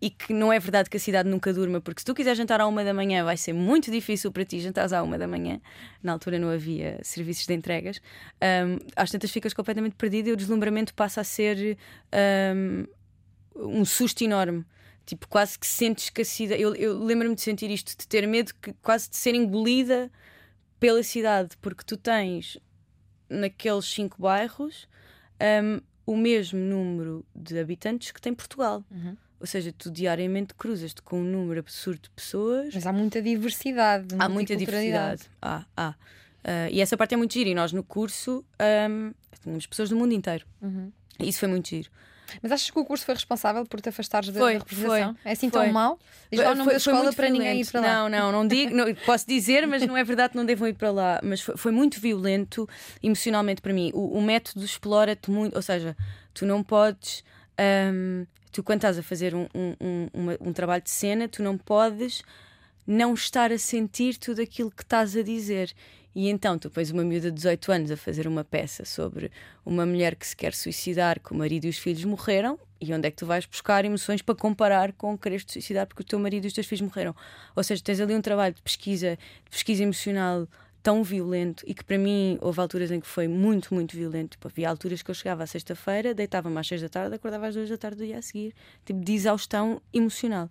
[0.00, 2.60] e que não é verdade que a cidade nunca durma, porque se tu quiseres jantar
[2.60, 5.60] à uma da manhã vai ser muito difícil para ti jantar à uma da manhã.
[6.02, 8.00] Na altura não havia serviços de entregas.
[8.42, 11.76] Um, às tantas ficas completamente perdido e o deslumbramento passa a ser
[12.56, 12.86] um,
[13.56, 14.64] um susto enorme.
[15.04, 16.62] Tipo, quase que sentes que a cidade.
[16.62, 20.10] Eu, eu lembro-me de sentir isto, de ter medo que, quase de ser engolida
[20.78, 22.56] pela cidade, porque tu tens
[23.28, 24.88] naqueles cinco bairros
[25.62, 28.82] um, o mesmo número de habitantes que tem Portugal.
[28.90, 29.16] Uhum.
[29.40, 32.74] Ou seja, tu diariamente cruzas-te com um número absurdo de pessoas.
[32.74, 34.14] Mas há muita diversidade.
[34.18, 35.22] Há muita diversidade.
[35.40, 35.90] Há, há.
[35.90, 37.48] Uh, e essa parte é muito gira.
[37.48, 38.44] E nós no curso
[38.90, 39.12] um,
[39.42, 40.46] tínhamos pessoas do mundo inteiro.
[40.60, 40.92] Uhum.
[41.18, 41.90] Isso foi muito giro.
[42.42, 45.14] Mas achas que o curso foi responsável por te afastares da, foi, da representação?
[45.14, 45.64] Foi, é assim foi.
[45.64, 45.98] tão mau?
[46.30, 47.32] Diz lá o nome foi, escola para violento.
[47.32, 47.86] ninguém ir para lá.
[47.86, 48.08] lá.
[48.08, 50.74] Não, não, não digo, não, posso dizer, mas não é verdade que não devam ir
[50.74, 51.20] para lá.
[51.22, 52.68] Mas foi, foi muito violento
[53.02, 53.90] emocionalmente para mim.
[53.94, 55.96] O, o método explora-te muito, ou seja,
[56.32, 57.24] tu não podes.
[57.92, 61.56] Um, tu, quando estás a fazer um, um, um, um trabalho de cena, tu não
[61.56, 62.22] podes
[62.86, 65.72] não estar a sentir tudo aquilo que estás a dizer.
[66.14, 69.30] E então tu pões uma miúda de 18 anos a fazer uma peça sobre
[69.64, 73.06] uma mulher que se quer suicidar, que o marido e os filhos morreram, e onde
[73.06, 76.18] é que tu vais buscar emoções para comparar com quereres te suicidar porque o teu
[76.18, 77.14] marido e os teus filhos morreram?
[77.54, 80.48] Ou seja, tens ali um trabalho de pesquisa, de pesquisa emocional
[80.82, 84.32] tão violento e que para mim houve alturas em que foi muito, muito violento.
[84.32, 87.54] Tipo, havia alturas que eu chegava à sexta-feira, deitava-me às seis da tarde, acordava às
[87.54, 88.54] duas da tarde do dia a seguir,
[88.84, 90.50] tipo de exaustão emocional.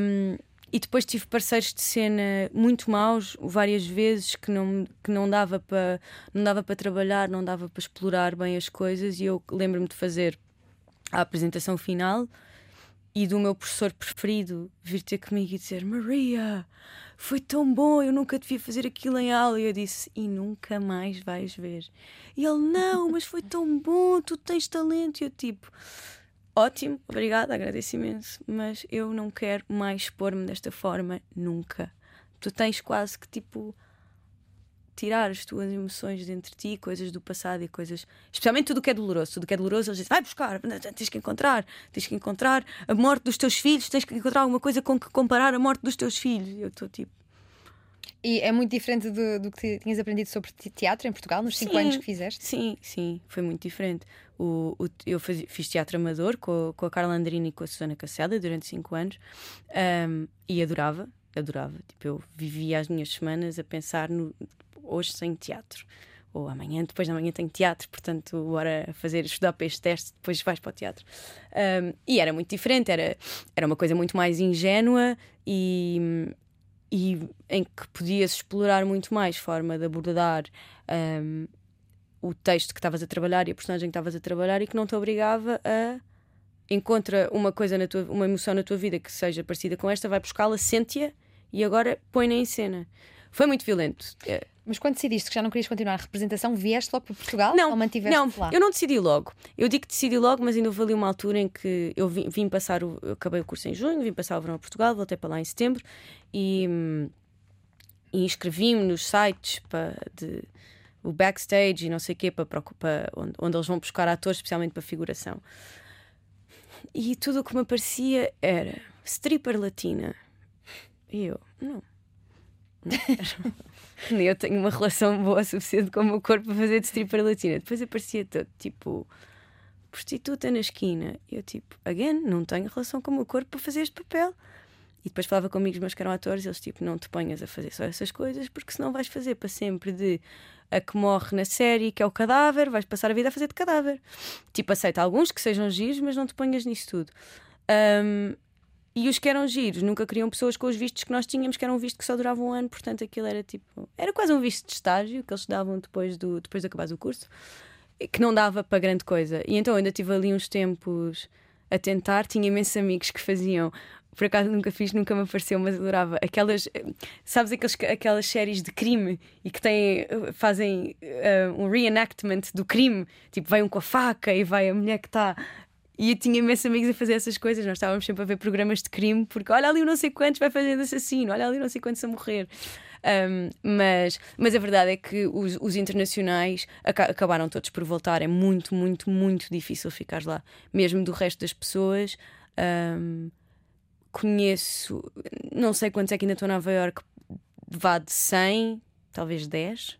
[0.00, 0.36] Um,
[0.72, 5.60] e depois tive parceiros de cena muito maus, várias vezes, que não, que não dava
[5.60, 6.00] para
[6.34, 9.20] não dava para trabalhar, não dava para explorar bem as coisas.
[9.20, 10.38] E eu lembro-me de fazer
[11.12, 12.28] a apresentação final
[13.16, 16.66] e do meu professor preferido vir ter comigo e dizer: Maria,
[17.16, 19.58] foi tão bom, eu nunca devia fazer aquilo em aula.
[19.58, 21.86] E eu disse: E nunca mais vais ver.
[22.36, 25.22] E ele: Não, mas foi tão bom, tu tens talento.
[25.22, 25.72] E eu, tipo,
[26.54, 31.90] ótimo, obrigada, agradeço imenso, mas eu não quero mais expor-me desta forma nunca.
[32.38, 33.74] Tu tens quase que, tipo
[34.96, 38.06] tirar as tuas emoções dentro de ti, coisas do passado e coisas.
[38.32, 39.34] Especialmente tudo o que é doloroso.
[39.34, 40.60] Tudo o que é doloroso, eles dizem: vai buscar,
[40.94, 44.58] tens que encontrar, tens que encontrar a morte dos teus filhos, tens que encontrar alguma
[44.58, 46.48] coisa com que comparar a morte dos teus filhos.
[46.58, 47.12] Eu estou tipo.
[48.22, 51.76] E é muito diferente do, do que tinhas aprendido sobre teatro em Portugal, nos 5
[51.76, 52.44] anos que fizeste?
[52.44, 54.04] Sim, sim, foi muito diferente.
[54.38, 57.66] O, o eu faz, fiz teatro amador com, com a Carla Andrini e com a
[57.66, 59.18] Susana Casseada durante 5 anos
[60.08, 61.78] um, e adorava, adorava.
[61.86, 64.34] Tipo, eu vivia as minhas semanas a pensar no,
[64.86, 65.84] hoje sem teatro.
[66.32, 70.42] Ou amanhã, depois da manhã tenho teatro, portanto, bora fazer, estudar para este teste, depois
[70.42, 71.04] vais para o teatro.
[71.82, 73.16] Um, e era muito diferente, era,
[73.54, 75.16] era uma coisa muito mais ingênua
[75.46, 76.28] e,
[76.92, 77.18] e
[77.48, 80.44] em que podias explorar muito mais forma de abordar
[81.22, 81.46] um,
[82.20, 84.76] o texto que estavas a trabalhar e a personagem que estavas a trabalhar e que
[84.76, 85.98] não te obrigava a
[86.68, 90.08] encontra uma coisa na tua, uma emoção na tua vida que seja parecida com esta,
[90.08, 91.12] vai buscá-la, sente-a
[91.52, 92.86] e agora põe-na em cena.
[93.30, 94.16] Foi muito violento.
[94.66, 97.54] Mas quando decidiste que já não querias continuar a representação, vieste logo para Portugal?
[97.54, 98.50] Não, ou mantiveste não, lá?
[98.52, 99.32] eu não decidi logo.
[99.56, 102.28] Eu digo que decidi logo, mas ainda houve ali uma altura em que eu vim,
[102.28, 104.94] vim passar, o, eu acabei o curso em junho, vim passar o verão a Portugal,
[104.96, 105.84] voltei para lá em setembro
[106.34, 106.68] e,
[108.12, 110.42] e inscrevi-me nos sites para, de
[111.06, 114.38] o backstage e não sei o quê, para, para onde, onde eles vão buscar atores,
[114.38, 115.40] especialmente para figuração.
[116.92, 120.16] E tudo o que me aparecia era stripper latina.
[121.08, 121.80] E eu, não.
[122.84, 122.98] Nem
[124.10, 127.24] eu tenho uma relação boa o suficiente com o meu corpo para fazer de stripper
[127.24, 127.58] latina.
[127.58, 129.06] Depois aparecia todo tipo
[129.90, 131.18] prostituta na esquina.
[131.30, 134.34] Eu, tipo, again, não tenho relação com o meu corpo para fazer este papel.
[135.04, 137.46] E depois falava com amigos meus que eram atores, eles, tipo, não te ponhas a
[137.46, 140.20] fazer só essas coisas, porque senão vais fazer para sempre de
[140.68, 143.46] a que morre na série, que é o cadáver, vais passar a vida a fazer
[143.46, 144.00] de cadáver.
[144.52, 147.12] Tipo, aceita alguns que sejam giros, mas não te ponhas nisso tudo.
[147.70, 148.34] Um,
[148.96, 151.64] e os que eram giros nunca queriam pessoas com os vistos que nós tínhamos, que
[151.66, 153.86] era um visto que só durava um ano, portanto aquilo era tipo.
[153.98, 156.96] Era quase um visto de estágio que eles davam depois, do, depois de acabar o
[156.96, 157.28] curso,
[158.10, 159.42] que não dava para grande coisa.
[159.46, 161.28] E então ainda tive ali uns tempos
[161.70, 163.70] a tentar, tinha imensos amigos que faziam.
[164.16, 166.18] Por acaso nunca fiz, nunca me apareceu, mas adorava.
[166.22, 166.66] Aquelas,
[167.22, 173.06] sabes, aqueles, aquelas séries de crime e que têm, fazem uh, um reenactment do crime,
[173.30, 175.36] tipo, vai um com a faca e vai a mulher que está
[175.98, 177.64] E eu tinha imensos amigos a fazer essas coisas.
[177.64, 180.50] Nós estávamos sempre a ver programas de crime, porque olha ali não sei quantos vai
[180.50, 182.48] fazer de assassino, olha ali não sei quantos a morrer.
[183.04, 188.20] Um, mas, mas a verdade é que os, os internacionais aca acabaram todos por voltar.
[188.22, 190.42] É muito, muito, muito difícil ficar lá.
[190.72, 192.16] Mesmo do resto das pessoas.
[192.58, 193.30] Um,
[194.16, 195.04] conheço,
[195.52, 197.02] não sei quantos é que ainda estou em Nova York,
[197.68, 198.80] vá de 100,
[199.12, 199.98] talvez 10.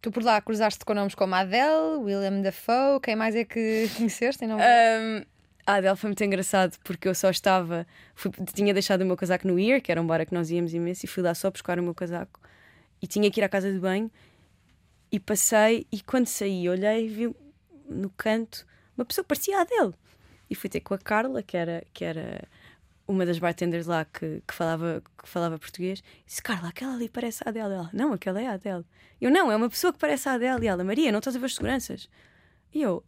[0.00, 4.44] Tu por lá cruzaste com nomes como Adele, William Dafoe, quem mais é que conheceste
[4.44, 4.62] York?
[4.62, 5.24] Um,
[5.66, 7.86] a Adele foi muito engraçado porque eu só estava.
[8.14, 10.72] Fui, tinha deixado o meu casaco no Ear, que era um bar que nós íamos
[10.72, 12.40] imenso, e fui lá só buscar o meu casaco.
[13.02, 14.10] E tinha que ir à casa de banho.
[15.10, 17.36] E passei, e quando saí, olhei e vi
[17.88, 18.66] no canto
[18.96, 19.94] uma pessoa que parecia a Adele.
[20.50, 22.48] E fui ter com a Carla, que era, que era
[23.08, 26.00] uma das bartenders lá que, que, falava, que falava português.
[26.00, 27.72] E disse: Carla, aquela ali parece a Adele.
[27.72, 28.84] Ela, não, aquela é a Adele.
[29.18, 30.66] Eu, não, é uma pessoa que parece a Adele.
[30.66, 32.08] E ela, Maria, não estás a ver as seguranças?
[32.72, 33.02] E eu,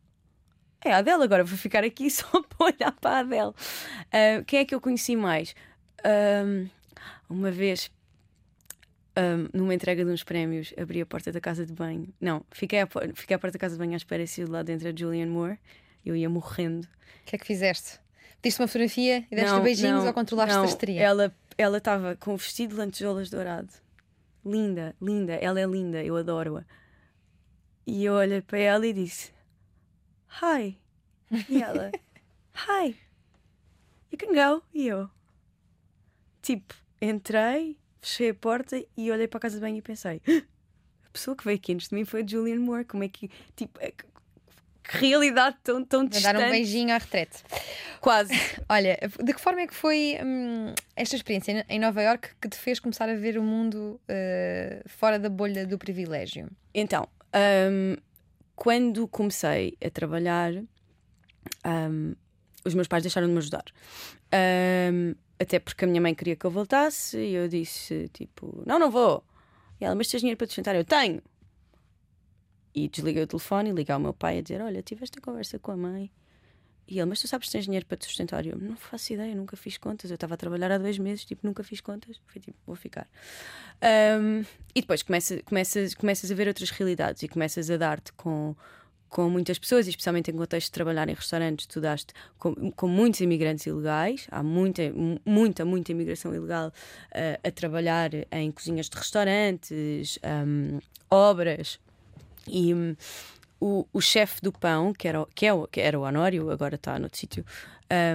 [0.83, 3.51] é a Adele agora, vou ficar aqui só para olhar para a Adele.
[3.51, 5.55] Uh, quem é que eu conheci mais?
[7.29, 7.91] uma vez,
[9.53, 12.09] numa entrega de uns prémios, abri a porta da casa de banho.
[12.19, 14.89] Não, fiquei, a, fiquei à porta da casa de banho à espera se lá dentro
[14.89, 15.59] a Julian Moore.
[16.03, 16.87] Eu ia morrendo.
[16.87, 18.00] O que é que fizeste?
[18.43, 20.62] Diste uma fotografia e deste beijinhos não, ou controlaste não.
[20.62, 21.01] a histeria?
[21.01, 23.68] Ela ela estava com um vestido de lantejoulas dourado.
[24.45, 26.64] Linda, linda, ela é linda, eu adoro-a.
[27.86, 29.30] E eu olhei para ela e disse:
[30.43, 30.78] Hi.
[31.49, 31.93] E ela,
[32.66, 32.97] Hi.
[34.11, 34.62] You can go.
[34.72, 35.11] E eu,
[36.41, 40.22] tipo, entrei, fechei a porta e olhei para a casa de banho e pensei:
[41.05, 42.84] a pessoa que veio aqui antes de mim foi a Julian Moore.
[42.86, 43.93] Como é que, tipo, é
[44.91, 46.32] que realidade tão, tão distante.
[46.32, 47.45] dar um beijinho à retrete.
[48.01, 48.32] Quase.
[48.68, 52.57] Olha, de que forma é que foi hum, esta experiência em Nova York que te
[52.57, 56.51] fez começar a ver o mundo uh, fora da bolha do privilégio?
[56.74, 57.07] Então,
[57.70, 57.97] um,
[58.57, 60.53] quando comecei a trabalhar,
[61.64, 62.14] um,
[62.64, 63.64] os meus pais deixaram de me ajudar.
[64.93, 68.78] Um, até porque a minha mãe queria que eu voltasse e eu disse: tipo, não,
[68.78, 69.24] não vou.
[69.80, 70.74] E ela, mas tens dinheiro para te sustentar?
[70.74, 71.22] Eu tenho.
[72.75, 75.59] E desliguei o telefone e liguei ao meu pai a dizer: Olha, tive esta conversa
[75.59, 76.11] com a mãe.
[76.91, 78.45] E ele, mas tu sabes que tens dinheiro para te sustentar?
[78.45, 80.11] E eu, não faço ideia, nunca fiz contas.
[80.11, 82.21] Eu estava a trabalhar há dois meses, tipo, nunca fiz contas.
[82.27, 83.09] Foi tipo, vou ficar.
[84.21, 84.45] Um,
[84.75, 88.57] e depois começa, começas, começas a ver outras realidades e começas a dar-te com,
[89.09, 93.21] com muitas pessoas, especialmente em contexto de trabalhar em restaurantes, tu daste com, com muitos
[93.21, 94.83] imigrantes ilegais, há muita,
[95.25, 101.79] muita, muita imigração ilegal uh, a trabalhar em cozinhas de restaurantes, um, obras.
[102.47, 102.97] E um,
[103.61, 106.99] o, o chefe do pão, que era, que, é, que era o Honório, agora está
[106.99, 107.45] noutro sítio,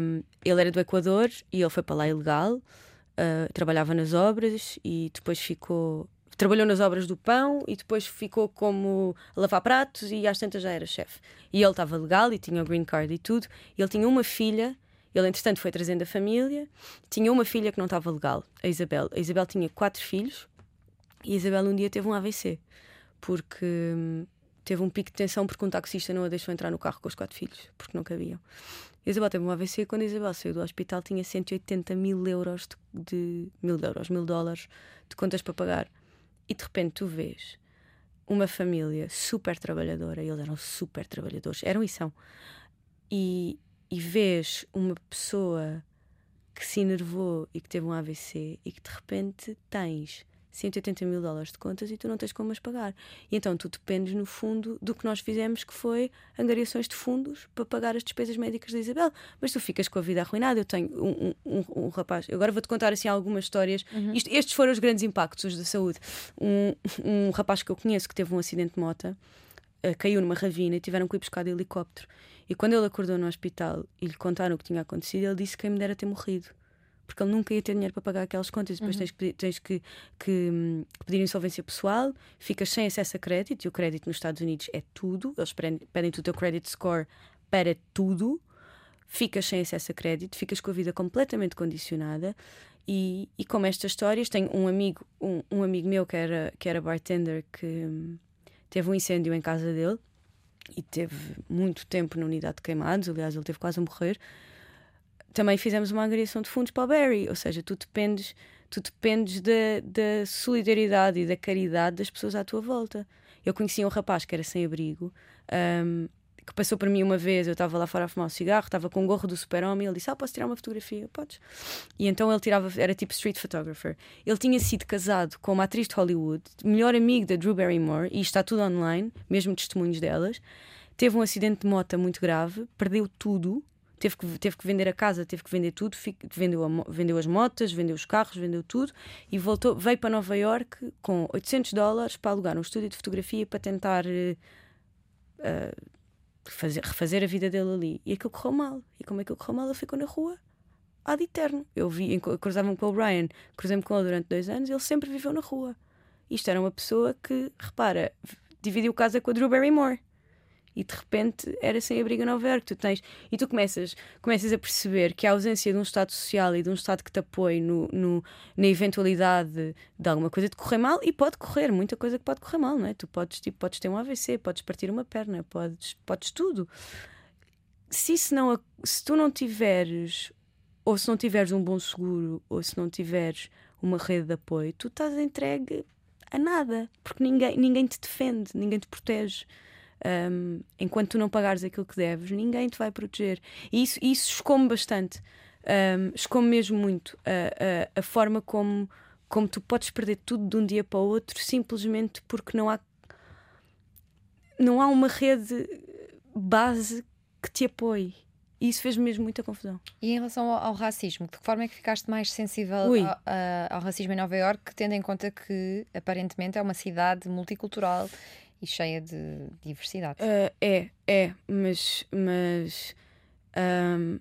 [0.01, 4.79] um, ele era do Equador e ele foi para lá ilegal, uh, trabalhava nas obras
[4.83, 6.09] e depois ficou.
[6.37, 10.63] Trabalhou nas obras do pão e depois ficou como a lavar pratos e às tantas
[10.63, 11.21] já era chefe.
[11.53, 13.47] E ele estava legal e tinha o green card e tudo.
[13.77, 14.75] Ele tinha uma filha
[15.13, 16.67] ele, entretanto, foi trazendo a família.
[17.09, 19.09] Tinha uma filha que não estava legal, a Isabel.
[19.15, 20.45] A Isabel tinha quatro filhos
[21.23, 22.59] e a Isabel um dia teve um AVC
[23.25, 24.27] porque hum,
[24.63, 27.07] teve um pico de tensão porque um taxista não a deixou entrar no carro com
[27.07, 28.39] os quatro filhos, porque não cabiam.
[29.03, 33.03] Isabel teve um AVC e quando Isabel saiu do hospital tinha 180 mil euros de,
[33.03, 34.67] de mil euros, mil dólares
[35.09, 35.87] de contas para pagar.
[36.47, 37.57] E de repente tu vês
[38.27, 42.13] uma família super trabalhadora, eles eram super trabalhadores, eram e são,
[43.09, 43.59] e,
[43.89, 45.83] e vês uma pessoa
[46.53, 50.25] que se enervou e que teve um AVC e que de repente tens
[50.55, 52.95] 180 mil dólares de contas e tu não tens como as pagar.
[53.29, 57.47] E então tu dependes, no fundo, do que nós fizemos, que foi angariações de fundos
[57.53, 59.11] para pagar as despesas médicas da Isabel.
[59.41, 60.59] Mas tu ficas com a vida arruinada.
[60.59, 63.85] Eu tenho um, um, um, um rapaz, agora vou-te contar assim algumas histórias.
[63.91, 64.13] Uhum.
[64.13, 65.99] Isto, estes foram os grandes impactos da saúde.
[66.39, 70.77] Um, rapaz que eu conheço que teve um acidente de moto, uh, caiu numa ravina
[70.77, 72.07] e tiveram que ir buscar de helicóptero.
[72.47, 75.57] E quando ele acordou no hospital e lhe contaram o que tinha acontecido, ele disse
[75.57, 76.47] que quem me dera ter morrido
[77.05, 78.79] porque ele nunca ia ter dinheiro para pagar aquelas contas.
[78.79, 78.99] Depois uhum.
[78.99, 79.81] tens, que, tens que,
[80.19, 84.41] que, hum, pedir insolvência pessoal, ficas sem acesso a crédito, e o crédito nos Estados
[84.41, 87.07] Unidos é tudo, eles pedem, pedem o teu credit score
[87.49, 88.41] para tudo,
[89.07, 92.35] ficas sem acesso a crédito, ficas com a vida completamente condicionada.
[92.87, 96.69] E, e como estas histórias, tenho um amigo, um, um amigo meu que era, que
[96.69, 98.17] era bartender que hum,
[98.69, 99.97] teve um incêndio em casa dele
[100.75, 104.19] e teve muito tempo na unidade de queimados, aliás, ele teve quase a morrer
[105.35, 108.33] também fizemos uma agregação de fundos para o Barry, ou seja, tu dependes,
[108.69, 113.05] tu dependes da, da solidariedade e da caridade das pessoas à tua volta.
[113.45, 115.13] Eu conhecia um rapaz que era sem abrigo,
[115.85, 116.07] um,
[116.45, 118.89] que passou por mim uma vez, eu estava lá fora a fumar um cigarro, estava
[118.89, 121.09] com um gorro do super-homem, ele disse, ah, posso tirar uma fotografia?
[121.11, 121.41] Podes.
[121.99, 123.97] E então ele tirava, era tipo street photographer.
[124.25, 128.21] Ele tinha sido casado com uma atriz de Hollywood, melhor amigo da Drew Barrymore, e
[128.21, 130.41] está tudo online, mesmo testemunhos delas,
[130.95, 133.61] teve um acidente de moto muito grave, perdeu tudo,
[133.99, 135.97] teve que, teve que vender a casa, teve que vender tudo,
[136.33, 138.91] vendeu, a, vendeu as motas, vendeu os carros, vendeu tudo
[139.31, 143.45] e voltou, veio para Nova York com 800 dólares para alugar um estúdio de fotografia
[143.45, 144.37] para tentar uh,
[146.43, 148.01] fazer, refazer a vida dele ali.
[148.05, 148.81] E aquilo correu mal.
[148.99, 149.65] E como é que correu mal?
[149.65, 150.37] Ele ficou na rua
[151.17, 151.65] de eterno.
[151.75, 155.31] Eu vi, cruzava-me com o Brian, cruzei-me com ele durante dois anos, ele sempre viveu
[155.31, 155.75] na rua.
[156.29, 158.11] Isto era uma pessoa que, repara,
[158.61, 159.99] dividiu casa com a Drew Barrymore
[160.75, 162.65] e de repente era sem abrigo a Nova York.
[162.65, 163.01] Tu tens,
[163.31, 166.69] e tu começas, começas a perceber que a ausência de um Estado social e de
[166.69, 168.23] um Estado que te apoie no, no,
[168.57, 172.41] na eventualidade de alguma coisa de correr mal, e pode correr, muita coisa que pode
[172.41, 172.93] correr mal, não é?
[172.93, 176.67] Tu podes, tipo, podes ter um AVC, podes partir uma perna, podes, podes tudo.
[177.89, 180.33] Se, isso não, se tu não tiveres,
[180.83, 183.49] ou se não tiveres um bom seguro, ou se não tiveres
[183.81, 185.85] uma rede de apoio, tu estás entregue
[186.31, 189.45] a nada, porque ninguém, ninguém te defende, ninguém te protege.
[190.03, 193.39] Um, enquanto tu não pagares aquilo que deves, ninguém te vai proteger.
[193.71, 195.21] E isso, isso escome bastante.
[195.63, 198.89] Um, escome mesmo muito a, a, a, forma como,
[199.27, 202.79] como tu podes perder tudo de um dia para o outro simplesmente porque não há,
[204.59, 205.67] não há uma rede
[206.35, 207.03] base
[207.41, 208.13] que te apoie.
[208.59, 209.79] E isso fez mesmo muita confusão.
[210.01, 213.19] E em relação ao, ao, racismo, de que forma é que ficaste mais sensível ao,
[213.69, 218.09] ao, racismo em Nova Iorque, tendo em conta que aparentemente é uma cidade multicultural
[218.65, 220.19] e cheia de diversidade.
[220.21, 222.95] Uh, é, é, mas, mas
[223.55, 224.19] um,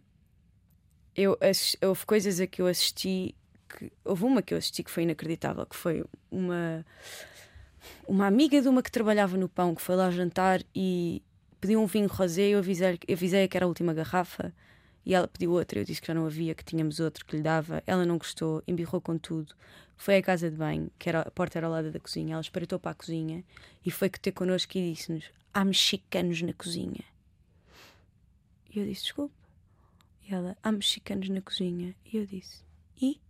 [1.16, 1.36] eu,
[1.82, 3.34] houve coisas a que eu assisti
[3.68, 6.84] que houve uma que eu assisti que foi inacreditável, que foi uma
[8.06, 11.22] uma amiga de uma que trabalhava no pão que foi lá jantar e
[11.60, 14.54] pediu um vinho rosé eu avisei, avisei que era a última garrafa
[15.06, 17.42] e ela pediu outra, eu disse que já não havia, que tínhamos outro que lhe
[17.42, 17.82] dava.
[17.86, 19.54] Ela não gostou, embirrou com tudo.
[19.96, 22.32] Foi à casa de banho, que era, a porta era ao lado da cozinha.
[22.32, 23.44] Ela espreitou para a cozinha
[23.84, 27.04] e foi que ter connosco e disse-nos: Há mexicanos na cozinha.
[28.70, 29.34] E eu disse: Desculpe.
[30.26, 31.94] E ela: Há mexicanos na cozinha.
[32.10, 32.62] E eu disse:
[33.00, 33.20] E?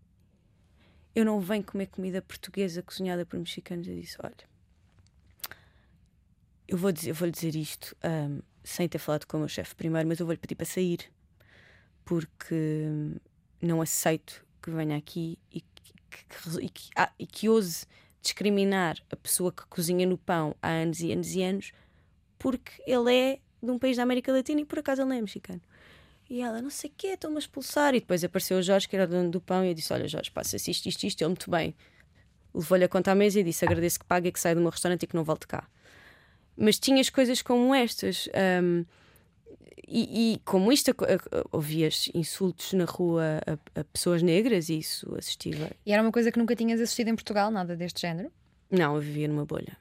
[1.13, 3.89] Eu não venho comer comida portuguesa cozinhada por mexicanos.
[3.89, 4.49] Eu disse: Olha,
[6.69, 9.49] eu vou, dizer, eu vou lhe dizer isto um, sem ter falado com o meu
[9.49, 11.13] chefe primeiro, mas eu vou-lhe pedir para sair
[12.05, 12.89] porque
[13.61, 15.93] não aceito que venha aqui e que,
[16.61, 17.87] e que, ah, e que ouse
[18.23, 21.73] discriminar a pessoa que cozinha no pão há anos e anos e anos
[22.39, 25.21] porque ele é de um país da América Latina e por acaso ele não é
[25.21, 25.61] mexicano.
[26.29, 27.95] E ela, não sei o quê, estão-me a expulsar.
[27.95, 30.31] E depois apareceu o Jorge, que era dono do pão, e eu disse: Olha, Jorge,
[30.31, 31.23] passa-se isto, isto, isto.
[31.23, 31.75] Ele, muito bem.
[32.55, 34.71] Levou-lhe a conta à mesa e disse: Agradeço que pague e que saia do meu
[34.71, 35.69] restaurante e que não volte cá.
[36.57, 38.29] Mas tinhas coisas como estas.
[38.63, 38.85] Um,
[39.87, 40.95] e, e, como isto
[41.53, 45.71] ouvias insultos na rua a, a, pessoas negras, isso assistia.
[45.85, 48.33] E era uma coisa que nunca tinhas assistido em Portugal, nada deste género?
[48.71, 49.77] Não, eu vivia numa bolha.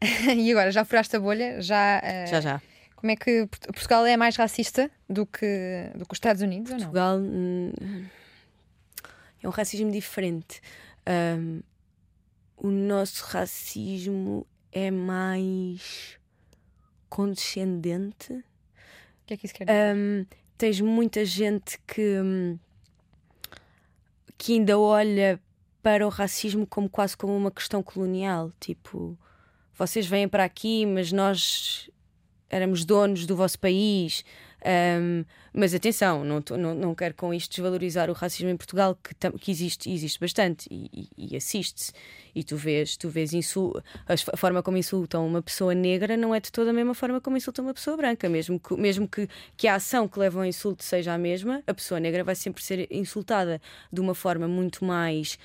[0.36, 1.60] e agora, já furaste a bolha?
[1.60, 2.62] Já, uh, já, já.
[2.96, 6.70] Como é que Portugal é mais racista do que, do que os Estados Unidos?
[6.72, 7.72] Portugal hum,
[9.42, 10.60] é um racismo diferente.
[11.38, 11.62] Um,
[12.56, 16.18] o nosso racismo é mais
[17.08, 18.44] condescendente
[19.30, 19.96] que é que isso quer dizer?
[19.96, 20.26] Um,
[20.58, 22.58] tens muita gente que,
[24.36, 25.40] que ainda olha
[25.82, 28.52] para o racismo como quase como uma questão colonial.
[28.58, 29.16] Tipo,
[29.74, 31.88] vocês vêm para aqui, mas nós
[32.48, 34.24] éramos donos do vosso país.
[34.64, 39.14] Um, mas atenção, não, não, não quero com isto desvalorizar o racismo em Portugal, que,
[39.38, 41.92] que existe, existe bastante e, e, e assiste-se.
[42.34, 43.32] E tu vês, tu vês
[44.06, 47.36] a forma como insultam uma pessoa negra não é de toda a mesma forma como
[47.36, 48.28] insultam uma pessoa branca.
[48.28, 51.74] Mesmo que, mesmo que, que a ação que leva ao insulto seja a mesma, a
[51.74, 53.60] pessoa negra vai sempre ser insultada
[53.92, 55.38] de uma forma muito mais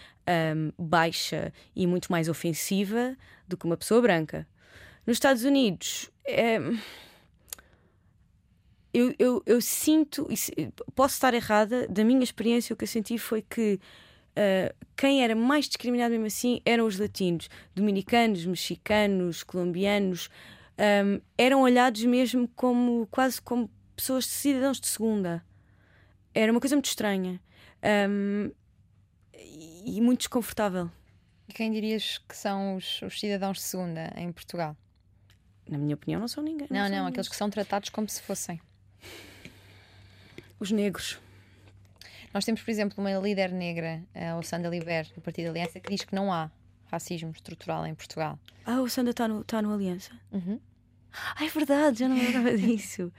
[0.55, 3.15] um, baixa e muito mais ofensiva
[3.47, 4.47] do que uma pessoa branca.
[5.05, 6.11] Nos Estados Unidos.
[6.27, 6.59] É
[8.95, 10.25] eu, eu, eu sinto,
[10.95, 13.77] posso estar errada, da minha experiência, o que eu senti foi que
[14.31, 20.29] uh, quem era mais discriminado mesmo assim eram os latinos, dominicanos, mexicanos, colombianos,
[20.79, 25.43] um, eram olhados mesmo como quase como pessoas de cidadãos de segunda.
[26.33, 27.41] Era uma coisa muito estranha
[28.09, 28.49] um,
[29.33, 30.89] e muito desconfortável.
[31.49, 34.75] E quem dirias que são os, os cidadãos de segunda em Portugal?
[35.67, 36.67] Na minha opinião, não são ninguém.
[36.69, 38.61] Não, não, não aqueles que são tratados como se fossem
[40.59, 41.19] os negros.
[42.33, 46.03] Nós temos, por exemplo, uma líder negra, a Sandra Liber, do Partido Aliança, que diz
[46.03, 46.51] que não há
[46.91, 48.37] racismo estrutural em Portugal.
[48.65, 50.11] Ah, o Sandra está no, tá no Aliança?
[50.31, 50.59] Uhum.
[51.13, 53.11] Ah, é verdade, já não me lembrava disso.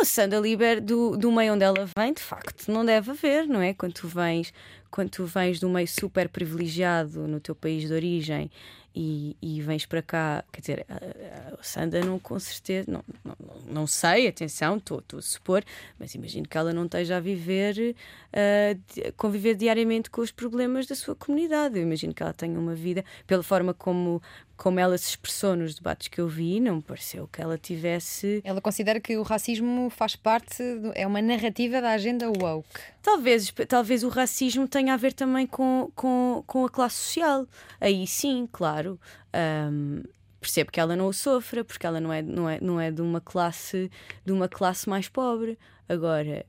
[0.00, 3.60] O Sandra Liber, do, do meio onde ela vem, de facto, não deve haver, não
[3.60, 3.74] é?
[3.74, 4.52] Quando tu vens,
[4.90, 8.50] quando tu vens de um meio super privilegiado no teu país de origem
[8.94, 13.36] e, e vens para cá, quer dizer, a, a Sandra não com certeza, não, não,
[13.66, 15.64] não sei, atenção, estou a supor,
[15.98, 17.94] mas imagino que ela não esteja a viver,
[18.32, 21.78] uh, conviver diariamente com os problemas da sua comunidade.
[21.78, 24.22] Eu imagino que ela tenha uma vida, pela forma como
[24.62, 28.40] como ela se expressou nos debates que eu vi, não me pareceu que ela tivesse.
[28.44, 32.68] Ela considera que o racismo faz parte, do, é uma narrativa da agenda woke.
[33.02, 37.44] Talvez, talvez o racismo tenha a ver também com, com, com a classe social.
[37.80, 38.81] Aí sim, claro.
[38.90, 40.02] Um,
[40.40, 43.00] percebo que ela não o sofra, porque ela não é, não é, não é de
[43.00, 43.90] uma classe
[44.24, 45.58] de uma classe mais pobre.
[45.88, 46.44] Agora,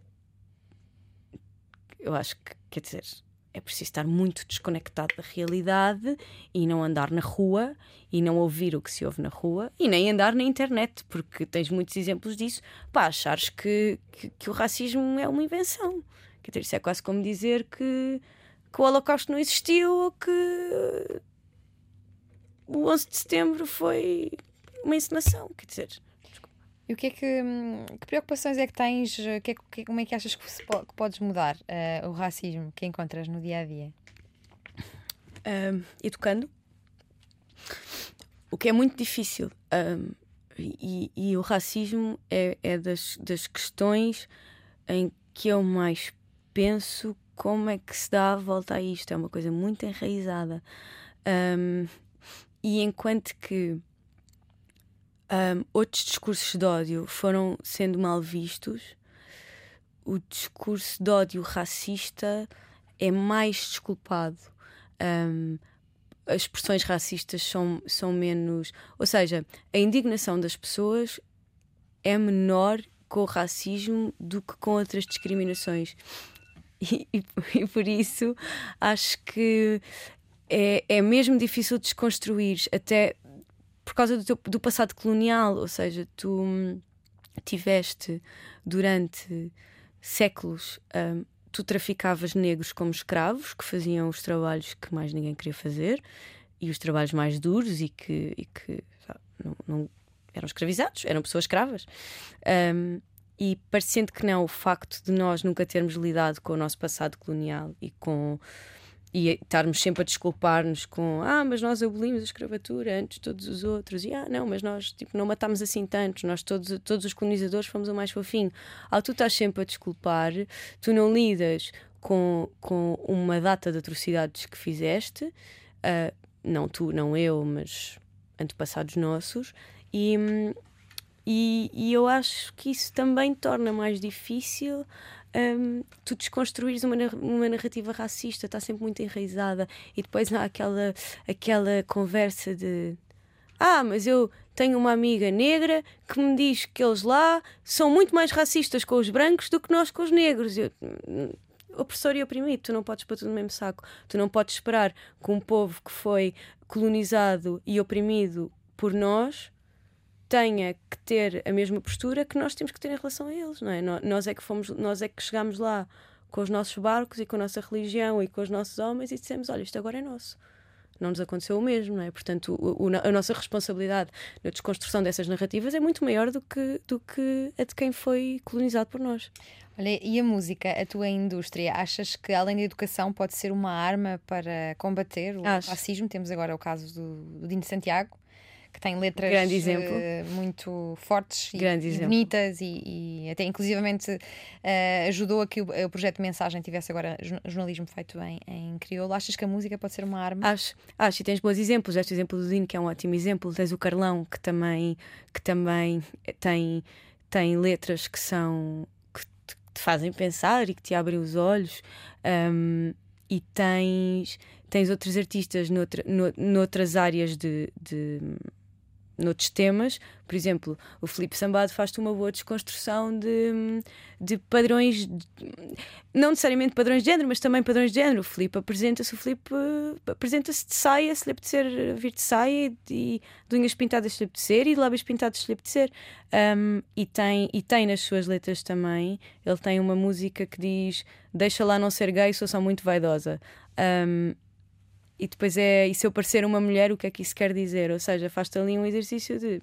[2.00, 3.04] eu acho que, quer dizer,
[3.54, 6.18] é preciso estar muito desconectado da realidade
[6.54, 7.76] e não andar na rua
[8.12, 11.46] e não ouvir o que se ouve na rua e nem andar na internet, porque
[11.46, 12.62] tens muitos exemplos disso,
[12.92, 16.04] para achares que, que, que, o racismo é uma invenção.
[16.42, 18.20] Quer dizer, isso é quase como dizer que,
[18.72, 21.22] que o Holocausto não existiu ou que
[22.74, 24.32] o 11 de setembro foi
[24.84, 25.50] uma encenação.
[25.58, 26.02] Quer dizer,
[26.88, 29.16] e o que é que, hum, que preocupações é que tens?
[29.16, 32.74] Que é, que, como é que achas que, se, que podes mudar uh, o racismo
[32.76, 33.94] que encontras no dia a dia?
[35.46, 36.50] Um, educando,
[38.52, 39.50] o que é muito difícil.
[39.74, 40.12] Um,
[40.58, 44.30] e, e, o racismo é, é das, das questões
[44.88, 46.14] em que eu mais
[46.54, 49.12] penso como é que se dá a volta a isto.
[49.12, 50.62] É uma coisa muito enraizada.
[51.58, 51.88] Um,
[52.64, 53.78] e enquanto que
[55.34, 58.96] um, outros discursos de ódio foram sendo mal vistos.
[60.06, 62.48] O discurso de ódio racista
[63.00, 64.38] é mais desculpado.
[65.02, 65.58] Um,
[66.26, 68.72] as expressões racistas são, são menos.
[69.00, 71.20] Ou seja, a indignação das pessoas
[72.04, 75.96] é menor com o racismo do que com outras discriminações.
[76.80, 77.24] E, e,
[77.56, 78.36] e por isso
[78.80, 79.82] acho que
[80.50, 83.16] é, é mesmo difícil desconstruir até
[83.84, 86.82] por causa do, teu, do passado colonial, ou seja, tu hum,
[87.44, 88.22] tiveste
[88.66, 89.52] durante
[90.02, 90.80] séculos.
[90.96, 96.02] Um, tu traficavas negros como escravos que faziam os trabalhos que mais ninguém queria fazer
[96.60, 98.84] e os trabalhos mais duros e que, e que
[99.44, 99.90] não, não,
[100.34, 101.86] eram escravizados, eram pessoas escravas.
[102.74, 103.00] Um,
[103.40, 107.18] e parecendo que não, o facto de nós nunca termos lidado com o nosso passado
[107.18, 108.40] colonial e com
[109.14, 113.48] e estarmos sempre a desculpar-nos com ah, mas nós abolimos a escravatura antes de todos
[113.48, 117.06] os outros, e ah, não, mas nós tipo, não matámos assim tantos, nós todos, todos
[117.06, 118.52] os colonizadores fomos o mais fofinho.
[118.90, 120.34] Ao tu estás sempre a desculpar,
[120.82, 127.16] tu não lidas com, com uma data de atrocidades que fizeste, uh, não tu, não
[127.16, 128.00] eu, mas
[128.40, 129.54] antepassados nossos,
[129.94, 130.18] e,
[131.24, 134.86] e, e eu acho que isso também torna mais difícil
[135.36, 140.94] um, tu desconstruires uma, uma narrativa racista, está sempre muito enraizada, e depois há aquela,
[141.28, 142.98] aquela conversa de
[143.66, 148.14] ah, mas eu tenho uma amiga negra que me diz que eles lá são muito
[148.14, 150.58] mais racistas com os brancos do que nós com os negros.
[150.58, 150.70] Eu,
[151.08, 151.32] hum,
[151.78, 153.84] opressor e oprimido, tu não podes pôr tudo no mesmo saco.
[154.10, 156.34] Tu não podes esperar que um povo que foi
[156.68, 159.50] colonizado e oprimido por nós
[160.34, 163.62] tenha que ter a mesma postura que nós temos que ter em relação a eles,
[163.62, 163.84] não é?
[163.84, 165.88] Nós é que fomos, nós é que chegámos lá
[166.32, 169.16] com os nossos barcos e com a nossa religião e com os nossos homens e
[169.16, 170.36] dissemos, olha, isto agora é nosso.
[171.00, 172.10] Não nos aconteceu o mesmo, não é?
[172.10, 174.10] Portanto, o, o, a nossa responsabilidade
[174.44, 178.42] na desconstrução dessas narrativas é muito maior do que, do que a de quem foi
[178.44, 179.32] colonizado por nós.
[179.78, 183.72] Olha, e a música, a tua indústria, achas que além da educação pode ser uma
[183.72, 185.70] arma para combater o Acho.
[185.70, 186.10] racismo?
[186.10, 188.18] Temos agora o caso do, do Dino Santiago,
[188.74, 195.08] que tem letras uh, muito fortes Grande e, e bonitas e, e, até inclusivamente uh,
[195.08, 197.16] ajudou a que o, o, projeto de mensagem tivesse agora
[197.46, 199.14] jornalismo feito em, em crioulo.
[199.14, 200.50] Achas que a música pode ser uma arma?
[200.50, 201.96] Acho, acho e tens bons exemplos.
[201.96, 204.98] Este exemplo do Dino, que é um ótimo exemplo, tens o Carlão, que também,
[205.32, 206.02] que também
[206.40, 206.84] tem,
[207.30, 209.22] tem letras que são que
[209.74, 211.84] te fazem pensar e que te abrem os olhos.
[212.26, 212.94] Um,
[213.30, 214.38] e tens,
[214.70, 216.04] tens outros artistas noutra,
[216.38, 218.20] noutras áreas de, de
[219.18, 220.00] noutros temas.
[220.26, 223.84] Por exemplo, o Felipe Sambado faz-te uma boa desconstrução de,
[224.20, 225.28] de padrões, de,
[226.14, 228.22] não necessariamente padrões de género, mas também padrões de género.
[228.22, 229.54] O Felipe apresenta-se, o Felipe
[230.08, 234.26] apresenta-se de saia, se lhe apetecer vir de saia, e de unhas pintadas se lhe
[234.26, 235.92] apetecer e de lábios pintados se lhe apetecer.
[236.58, 241.06] Um, e, tem, e tem nas suas letras também, ele tem uma música que diz:
[241.34, 243.40] Deixa lá não ser gay, sou só muito vaidosa.
[244.08, 244.34] Um,
[245.24, 247.54] e depois é, e se eu parecer uma mulher, o que é que isso quer
[247.54, 247.92] dizer?
[247.92, 249.62] Ou seja, faz-te ali um exercício de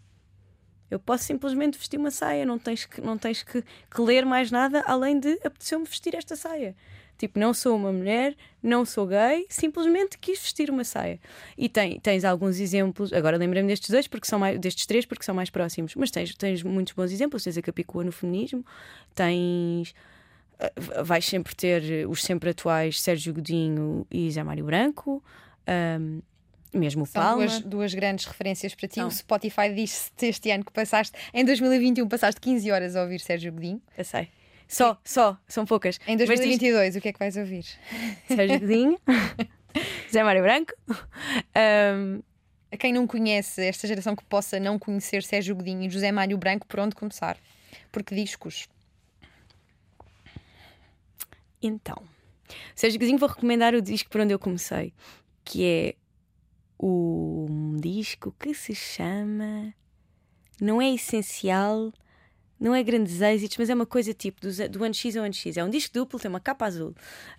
[0.91, 4.51] eu posso simplesmente vestir uma saia, não tens que, não tens que, que ler mais
[4.51, 6.75] nada além de apeteceu-me vestir esta saia.
[7.17, 11.21] Tipo, não sou uma mulher, não sou gay, simplesmente quis vestir uma saia.
[11.57, 15.23] E tem, tens alguns exemplos, agora lembrei-me destes dois, porque são mais, destes três, porque
[15.23, 17.45] são mais próximos, mas tens, tens muitos bons exemplos.
[17.45, 18.65] Tens a Capicua no feminismo,
[19.15, 19.95] tens.
[20.59, 20.73] eh,
[21.05, 25.23] Vais sempre ter os sempre atuais Sérgio Godinho e Zé Mário Branco,
[25.71, 26.21] ahm,
[26.75, 27.47] mesmo o São Palma.
[27.47, 28.97] duas, duas grandes referências para ti.
[28.97, 29.09] São.
[29.09, 33.53] O Spotify diz-te este ano que passaste, em 2021, passaste 15 horas a ouvir Sérgio
[33.53, 33.81] Godinho.
[33.97, 34.29] Eu sei.
[34.69, 35.99] Só, só, são poucas.
[36.07, 37.65] Em Mas diz- 2022, o que é que vais ouvir?
[38.29, 38.99] Sérgio Godinho,
[40.13, 40.73] Zé Mário Branco.
[41.55, 42.21] ahm,
[42.73, 46.39] A quem não conhece, esta geração que possa não conhecer Sérgio Godinho e José Mário
[46.39, 47.37] Branco, por onde começar?
[47.91, 48.69] Porque discos.
[51.63, 51.97] Então,
[52.75, 54.93] Sérgio Godinho, vou recomendar o disco por onde eu comecei,
[55.51, 55.95] que é
[56.79, 59.75] o um disco que se chama
[60.61, 61.93] Não é Essencial,
[62.59, 65.35] não é grandes êxitos, mas é uma coisa tipo do, do ano X ao ano
[65.35, 65.57] X.
[65.57, 66.95] É um disco duplo, tem uma capa azul,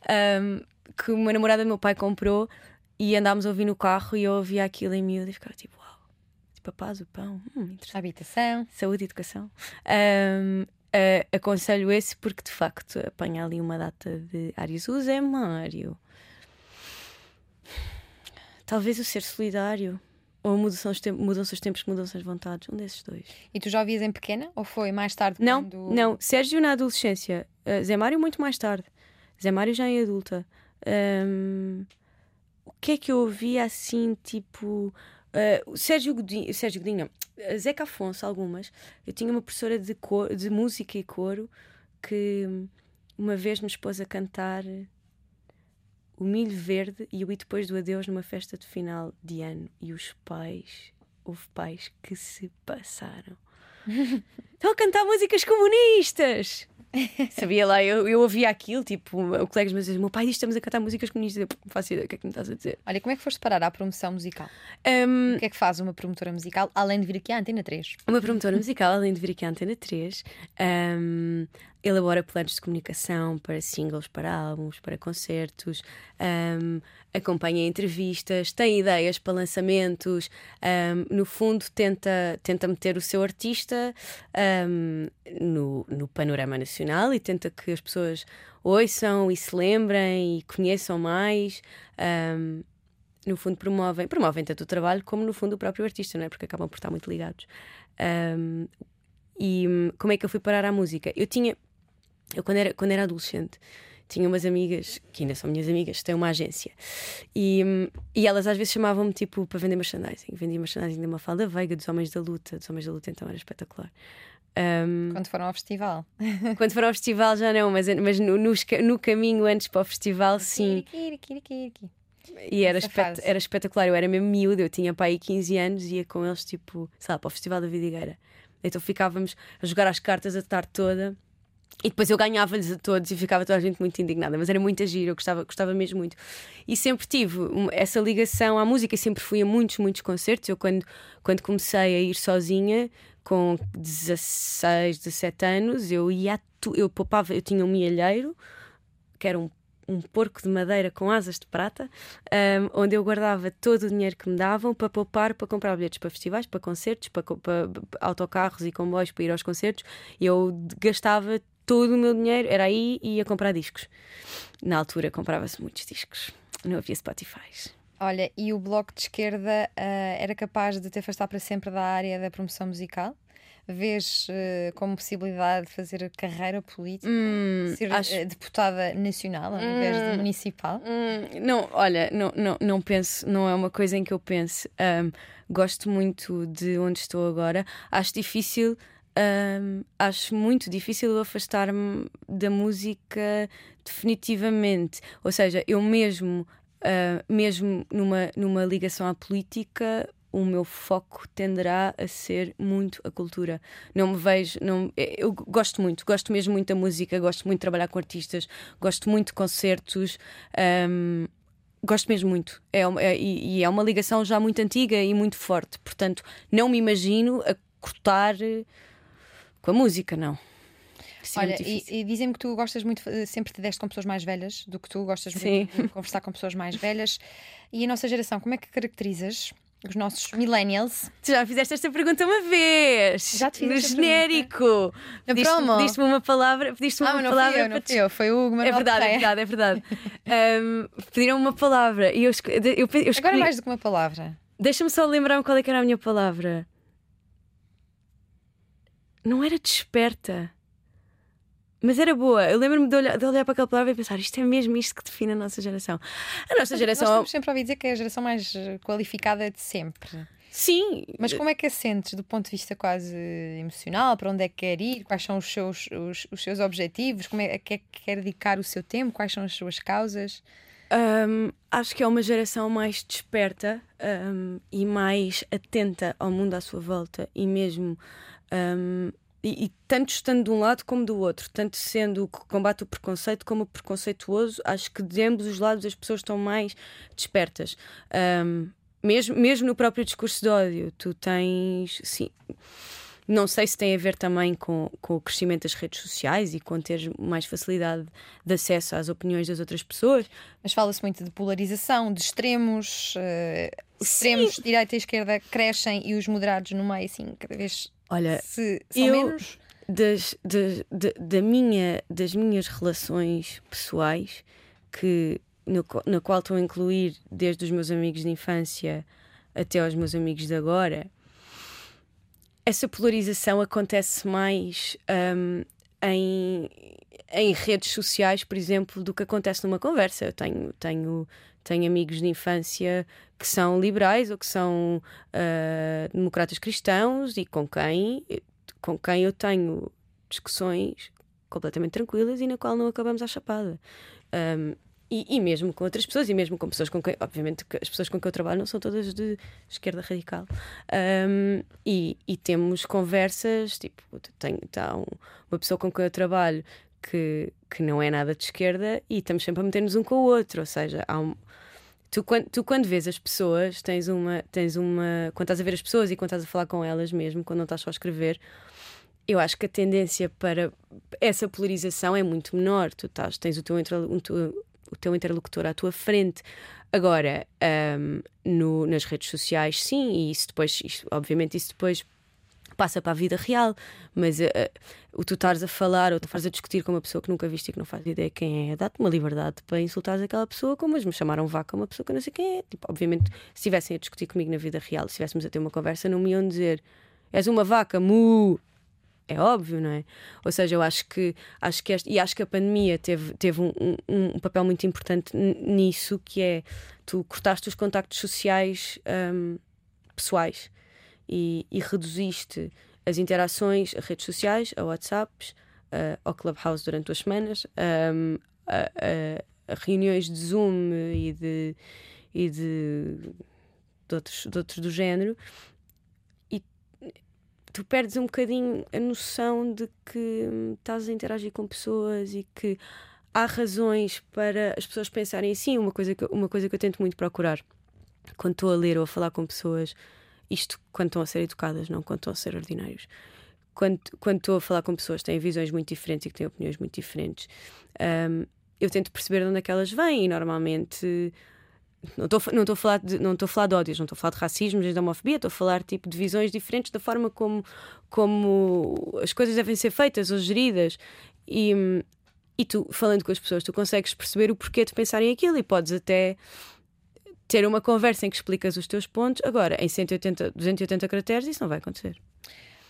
[0.10, 0.60] ahm,
[0.98, 2.50] que uma namorada do meu pai comprou
[3.00, 5.78] e andámos a ouvir no carro e eu ouvia aquilo em miúdo e ficava tipo,
[5.78, 5.98] uau,
[6.54, 8.68] tipo a paz, o pão, hum, Habitação.
[8.70, 9.50] saúde e educação.
[9.86, 15.22] Ahm, ah, aconselho esse porque de facto apanha ali uma data de Ários O Zé
[15.22, 15.98] Mário.
[18.72, 20.00] Talvez o ser solidário.
[20.42, 22.70] Ou mudam-se os, tem- mudam-se os tempos, mudam-se as vontades.
[22.72, 23.26] Um desses dois.
[23.54, 24.50] E tu já ouvias em pequena?
[24.56, 25.44] Ou foi mais tarde?
[25.44, 25.94] Não, quando...
[25.94, 26.16] não.
[26.22, 27.46] Sérgio na adolescência.
[27.66, 28.86] Ah, Zé Mário muito mais tarde.
[29.44, 30.46] Zé Mário já em adulta.
[30.88, 31.84] Ahm,
[32.66, 34.94] o que é que eu ouvia assim, tipo.
[35.68, 37.10] o Sérgio Godinho, Sérgio Godinho, não.
[37.46, 38.72] Ah, Zeca Afonso, algumas.
[39.06, 41.50] Eu tinha uma professora de, cor, de música e coro
[42.02, 42.48] que
[43.18, 44.64] uma vez nos pôs a cantar
[46.22, 49.68] o Milho Verde e o E Depois do Adeus numa festa de final de ano.
[49.82, 50.94] E os pais,
[51.26, 53.36] houve pais que se passaram.
[54.54, 56.70] Estão a cantar músicas comunistas!
[57.32, 60.56] Sabia lá, eu, eu ouvia aquilo, tipo, o colegas me diziam: meu pai diz estamos
[60.56, 61.42] a cantar músicas comunistas.
[61.42, 62.80] Eu não faço ideia, o que é que me estás a dizer?
[62.86, 64.50] Olha, como é que foste parar à promoção musical?
[64.86, 67.64] Hum, O que é que faz uma promotora musical, além de vir aqui à Antena
[67.64, 67.96] 3?
[68.08, 70.24] Uma promotora musical, além de vir aqui à Antena 3,
[71.00, 71.48] hum,
[71.84, 75.82] elabora planos de comunicação para singles, para álbuns, para concertos,
[76.20, 76.82] hum,
[77.14, 80.30] acompanha entrevistas, tem ideias para lançamentos,
[80.62, 83.94] hum, no fundo tenta, tenta meter o seu artista
[84.68, 85.08] hum,
[85.40, 88.26] no, no panorama nacional e tenta que as pessoas
[88.64, 91.62] ouçam e se lembrem e conheçam mais.
[92.38, 92.64] hum,
[93.26, 96.30] no fundo promovem, promovem tanto o trabalho como no fundo o próprio artista, não é?
[96.30, 97.46] Porque acabam por estar muito ligados.
[98.38, 98.68] Um,
[99.40, 101.14] e hum, como é que eu fui parar à música?
[101.16, 101.56] Eu tinha,
[102.36, 103.60] eu quando era, quando era adolescente,
[104.14, 106.72] tinha umas amigas, que ainda são minhas amigas, têm uma agência,
[107.36, 107.64] e,
[108.14, 110.34] e elas às vezes chamavam-me tipo para vender merchandising.
[110.34, 113.38] Vendia merchandising da Mafalda Veiga, dos Homens da Luta, dos Homens da Luta, então era
[113.38, 113.92] espetacular.
[114.58, 116.06] Um, Quando foram ao festival?
[116.58, 118.52] quando for ao festival já não, mas, mas no, no,
[118.84, 120.84] no caminho antes para o festival, sim.
[122.52, 123.88] E era, espet- era espetacular.
[123.88, 127.14] Eu era mesmo miúda, eu tinha pai 15 anos e ia com eles, tipo, sei
[127.14, 128.18] lá, para o Festival da Vidigueira.
[128.64, 131.16] Então ficávamos a jogar as cartas a tarde toda.
[131.84, 134.60] E depois eu ganhava-lhes a todos e ficava toda a gente muito indignada, mas era
[134.60, 136.16] muito giro, eu gostava, gostava mesmo muito.
[136.68, 137.40] E sempre tive
[137.72, 140.48] essa ligação à música, sempre fui a muitos, muitos concertos.
[140.48, 140.86] Eu, quando,
[141.24, 142.90] quando comecei a ir sozinha,
[143.24, 146.40] com 16, 17 anos, eu ia
[146.76, 148.36] eu poupava, eu tinha um mielheiro,
[149.18, 149.50] que era um,
[149.88, 151.90] um porco de madeira com asas de prata,
[152.74, 155.98] um, onde eu guardava todo o dinheiro que me davam para poupar, para comprar bilhetes
[155.98, 157.68] para festivais, para concertos, para, para
[158.00, 159.84] autocarros e comboios para ir aos concertos.
[160.20, 163.88] Eu gastava todo o meu dinheiro, era aí e ia comprar discos.
[164.62, 166.30] Na altura comprava-se muitos discos,
[166.66, 167.40] não havia Spotify.
[167.98, 169.82] Olha, e o Bloco de Esquerda ah,
[170.20, 173.16] era capaz de te afastar para sempre da área da promoção musical?
[173.66, 177.10] Vês ah, como possibilidade de fazer carreira política?
[177.10, 180.82] Hum, ser acho- ah, deputada nacional ao invés de municipal?
[180.86, 184.70] Hum, não, olha, não, não, não penso, não é uma coisa em que eu pense.
[184.78, 185.12] Ahm,
[185.50, 187.66] gosto muito de onde estou agora.
[187.90, 188.78] Acho difícil,
[189.16, 193.50] ahm, acho muito difícil afastar-me da música
[193.86, 195.02] definitivamente.
[195.24, 196.48] Ou seja, eu mesmo,
[196.84, 200.10] ah, mesmo numa, numa ligação à política.
[200.34, 203.62] O meu foco tenderá a ser muito a cultura.
[203.94, 204.60] Não me vejo.
[204.62, 208.48] Não, eu gosto muito, gosto mesmo muito da música, gosto muito de trabalhar com artistas,
[208.80, 210.18] gosto muito de concertos.
[210.58, 211.26] ahm,
[211.84, 212.62] Gosto mesmo muito.
[212.72, 215.80] É é- e, é uma ligação já muito antiga e muito forte.
[215.80, 218.66] Portanto, não me imagino a cortar eh,
[219.62, 220.38] com a música, não.
[221.24, 223.88] Isso é Olha, e, e dizem-me que tu gostas muito, eh, sempre te deste com
[223.88, 225.70] pessoas mais velhas do que tu, gostas Sim.
[225.74, 227.20] muito de conversar com pessoas mais velhas.
[227.72, 229.54] E a nossa geração, como é que caracterizas
[229.88, 231.10] os nossos millennials.
[231.24, 233.32] Tu já fizeste esta pergunta uma vez.
[233.36, 234.94] Já te fiz No genérico.
[235.26, 235.78] Na Pediste- promo.
[235.78, 236.74] Pediste-me uma palavra.
[236.76, 238.76] Pediste Ah, uma não palavra fui eu, não fui eu, foi o Hugo É Manuel
[238.76, 239.84] verdade, é verdade, é verdade.
[240.28, 243.18] Ahm, pediram uma palavra e eu, eu, eu escolhi.
[243.18, 244.38] Agora mais do que uma palavra.
[244.60, 246.68] Deixa-me só lembrar-me qual é que era a minha palavra.
[249.24, 250.52] Não era desperta.
[251.82, 252.48] Mas era boa.
[252.50, 254.96] Eu lembro-me de olhar, de olhar para aquela palavra e pensar: isto é mesmo isto
[254.96, 256.00] que define a nossa geração.
[256.50, 257.08] A nossa Nós geração.
[257.08, 260.28] estamos sempre a ouvir dizer que é a geração mais eh, qualificada de sempre.
[260.52, 263.16] Sim, Mas como é que a sentes do ponto de vista quase
[263.58, 264.18] emocional?
[264.18, 265.06] Para onde é que quer ir?
[265.06, 267.26] Quais são os seus, os, os seus objetivos?
[267.26, 269.14] Como é que é que quer dedicar o seu tempo?
[269.14, 270.44] Quais são as suas causas?
[270.92, 273.82] Hum, acho que é uma geração mais desperta
[274.28, 277.98] hum, e mais atenta ao mundo à sua volta e mesmo
[278.54, 279.12] hum,
[279.44, 282.84] e, e tanto estando de um lado como do outro, tanto sendo o que combate
[282.84, 286.76] o preconceito como o preconceituoso, acho que de ambos os lados as pessoas estão mais
[287.16, 287.76] despertas.
[288.46, 288.70] Hum,
[289.04, 292.30] mesmo, mesmo no próprio discurso de ódio, tu tens sim.
[293.28, 296.60] Não sei se tem a ver também com, com o crescimento das redes sociais e
[296.60, 298.06] com ter mais facilidade
[298.46, 300.26] de acesso às opiniões das outras pessoas,
[300.62, 303.14] Mas fala-se muito de polarização, de extremos.
[304.00, 308.40] os extremos, direita e esquerda, crescem e os moderados no meio, assim, cada vez Olha,
[308.44, 309.58] se, eu- menos.
[309.88, 314.44] das, das, da, da minha, das minhas relações pessoais,
[314.92, 319.06] que, no, na qual estou a incluir desde os meus amigos de infância
[319.56, 321.08] até aos meus amigos de agora,
[322.66, 324.98] essa polarização acontece mais
[325.36, 325.64] hum,
[326.04, 326.70] em,
[327.32, 330.26] em redes sociais, por exemplo, do que acontece numa conversa.
[330.26, 331.28] Eu tenho, tenho,
[331.64, 333.06] tenho amigos de infância
[333.38, 335.02] que são liberais ou que são
[335.34, 338.26] ah, democratas cristãos e com quem,
[338.82, 339.92] com quem eu tenho
[340.30, 341.12] discussões
[341.50, 343.80] completamente tranquilas e na qual não acabamos à chapada.
[344.34, 344.74] Um,
[345.14, 348.08] e, e mesmo com outras pessoas, e mesmo com pessoas com quem, obviamente, as pessoas
[348.08, 349.38] com quem eu trabalho não são todas de
[349.68, 350.46] esquerda radical.
[351.28, 354.02] Um, e, e temos conversas, tipo,
[354.40, 355.04] tenho tá um-
[355.52, 356.64] uma pessoa com quem eu trabalho
[357.02, 360.24] que, que não é nada de esquerda e estamos sempre a meter-nos um com o
[360.26, 361.36] outro, ou seja, há um,
[362.14, 365.32] Tu quando, tu, quando vês as pessoas, tens uma, tens uma.
[365.34, 367.60] Quando estás a ver as pessoas e quando estás a falar com elas mesmo, quando
[367.60, 368.38] não estás só a escrever,
[369.26, 370.74] eu acho que a tendência para
[371.22, 372.94] essa polarização é muito menor.
[372.94, 376.44] Tu estás, tens o teu, o teu, interlocutor à tua frente.
[376.92, 382.04] Agora, ahm, no- nas redes sociais, sim, e isso depois, isto- obviamente, isso depois
[382.76, 383.76] passa para a vida real,
[384.16, 384.72] mas eh,
[385.14, 387.48] o tu estares a falar ou tu estares a discutir com uma pessoa que nunca
[387.48, 390.76] viste e que não faz ideia quem é, dá-te uma liberdade para insultares aquela pessoa,
[390.78, 392.64] como mas me chamaram vaca uma pessoa que eu não sei quem é.
[392.70, 395.70] Tipo, obviamente, se estivessem a discutir comigo na vida real, se estivéssemos a ter uma
[395.72, 396.82] conversa, não me iam dizer
[397.34, 398.60] és uma vaca, mu.
[399.28, 400.04] É óbvio, não é?
[400.44, 403.62] Ou seja, eu acho que acho que este, e acho que a pandemia teve, teve
[403.62, 403.72] um,
[404.10, 406.64] um- um papel muito importante nisso, que é
[407.06, 409.00] tu cortaste os contactos sociais
[409.34, 409.58] hum,
[410.16, 410.70] pessoais
[411.32, 412.72] e, e reduziste
[413.06, 415.56] as interações a redes sociais, a WhatsApps,
[415.92, 417.66] a- ao Clubhouse durante duas semanas,
[418.14, 421.76] hum, a, a- a reuniões de Zoom e de,
[422.34, 423.34] e de,
[424.08, 425.36] de outros, de outros do género.
[426.52, 426.62] E
[427.74, 432.46] tu perdes um bocadinho a noção de que hum, estás a interagir com pessoas e
[432.54, 432.78] que
[433.34, 435.78] há razões para as pessoas pensarem assim.
[435.78, 437.60] Uma coisa que, uma coisa que eu tento muito procurar
[438.38, 439.96] quando estou a ler ou a falar com pessoas,
[440.52, 443.08] isto quando estão a ser educadas, não quando estão a ser ordinários.
[443.74, 446.48] Quando, quando estou a falar com pessoas que têm visões muito diferentes e que têm
[446.48, 447.48] opiniões muito diferentes,
[448.30, 448.46] hum,
[448.80, 451.32] eu tento perceber de onde é que elas vêm e normalmente
[452.18, 454.16] não estou não estou a falar de não estou a falar de ódios, não estou
[454.16, 457.30] a falar de racismo, de homofobia, estou a falar tipo de visões diferentes da forma
[457.30, 457.64] como
[458.10, 460.98] como as coisas devem ser feitas ou geridas
[461.48, 462.02] e hum,
[462.58, 465.64] e tu falando com as pessoas tu consegues perceber o porquê de pensarem aquilo e
[465.64, 466.36] podes até
[467.52, 469.42] ter uma conversa em que explicas os teus pontos.
[469.44, 472.16] Agora, em 180, 280 caracteres, isso não vai acontecer.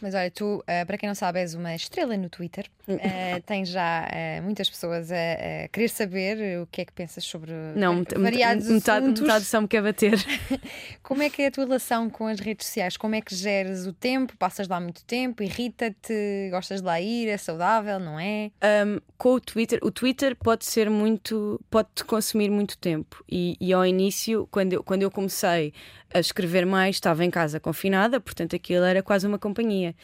[0.02, 2.66] Mas olha, tu, eh, para quem não sabe, és uma estrela no Twitter.
[2.88, 7.24] Eh, tens já eh, muitas pessoas a, a querer saber o que é que pensas
[7.24, 9.22] sobre Não, variados metade, assuntos.
[9.22, 10.14] metade só me quer bater.
[11.04, 12.98] Como é que é a tua relação com as redes sociais?
[12.98, 14.36] Como é que geres o tempo?
[14.38, 15.44] Passas lá muito tempo?
[15.44, 16.50] Irrita-te?
[16.52, 17.28] Gostas de lá ir?
[17.28, 18.00] É saudável?
[18.00, 18.52] Não é?
[18.86, 23.24] Um, com o Twitter, o Twitter pode ser muito, pode-te consumir muito tempo.
[23.30, 25.74] E, e ao início, quando eu, quando eu comecei
[26.14, 29.96] a escrever mais, estava em casa confinada, portanto aquilo era quase uma companhia.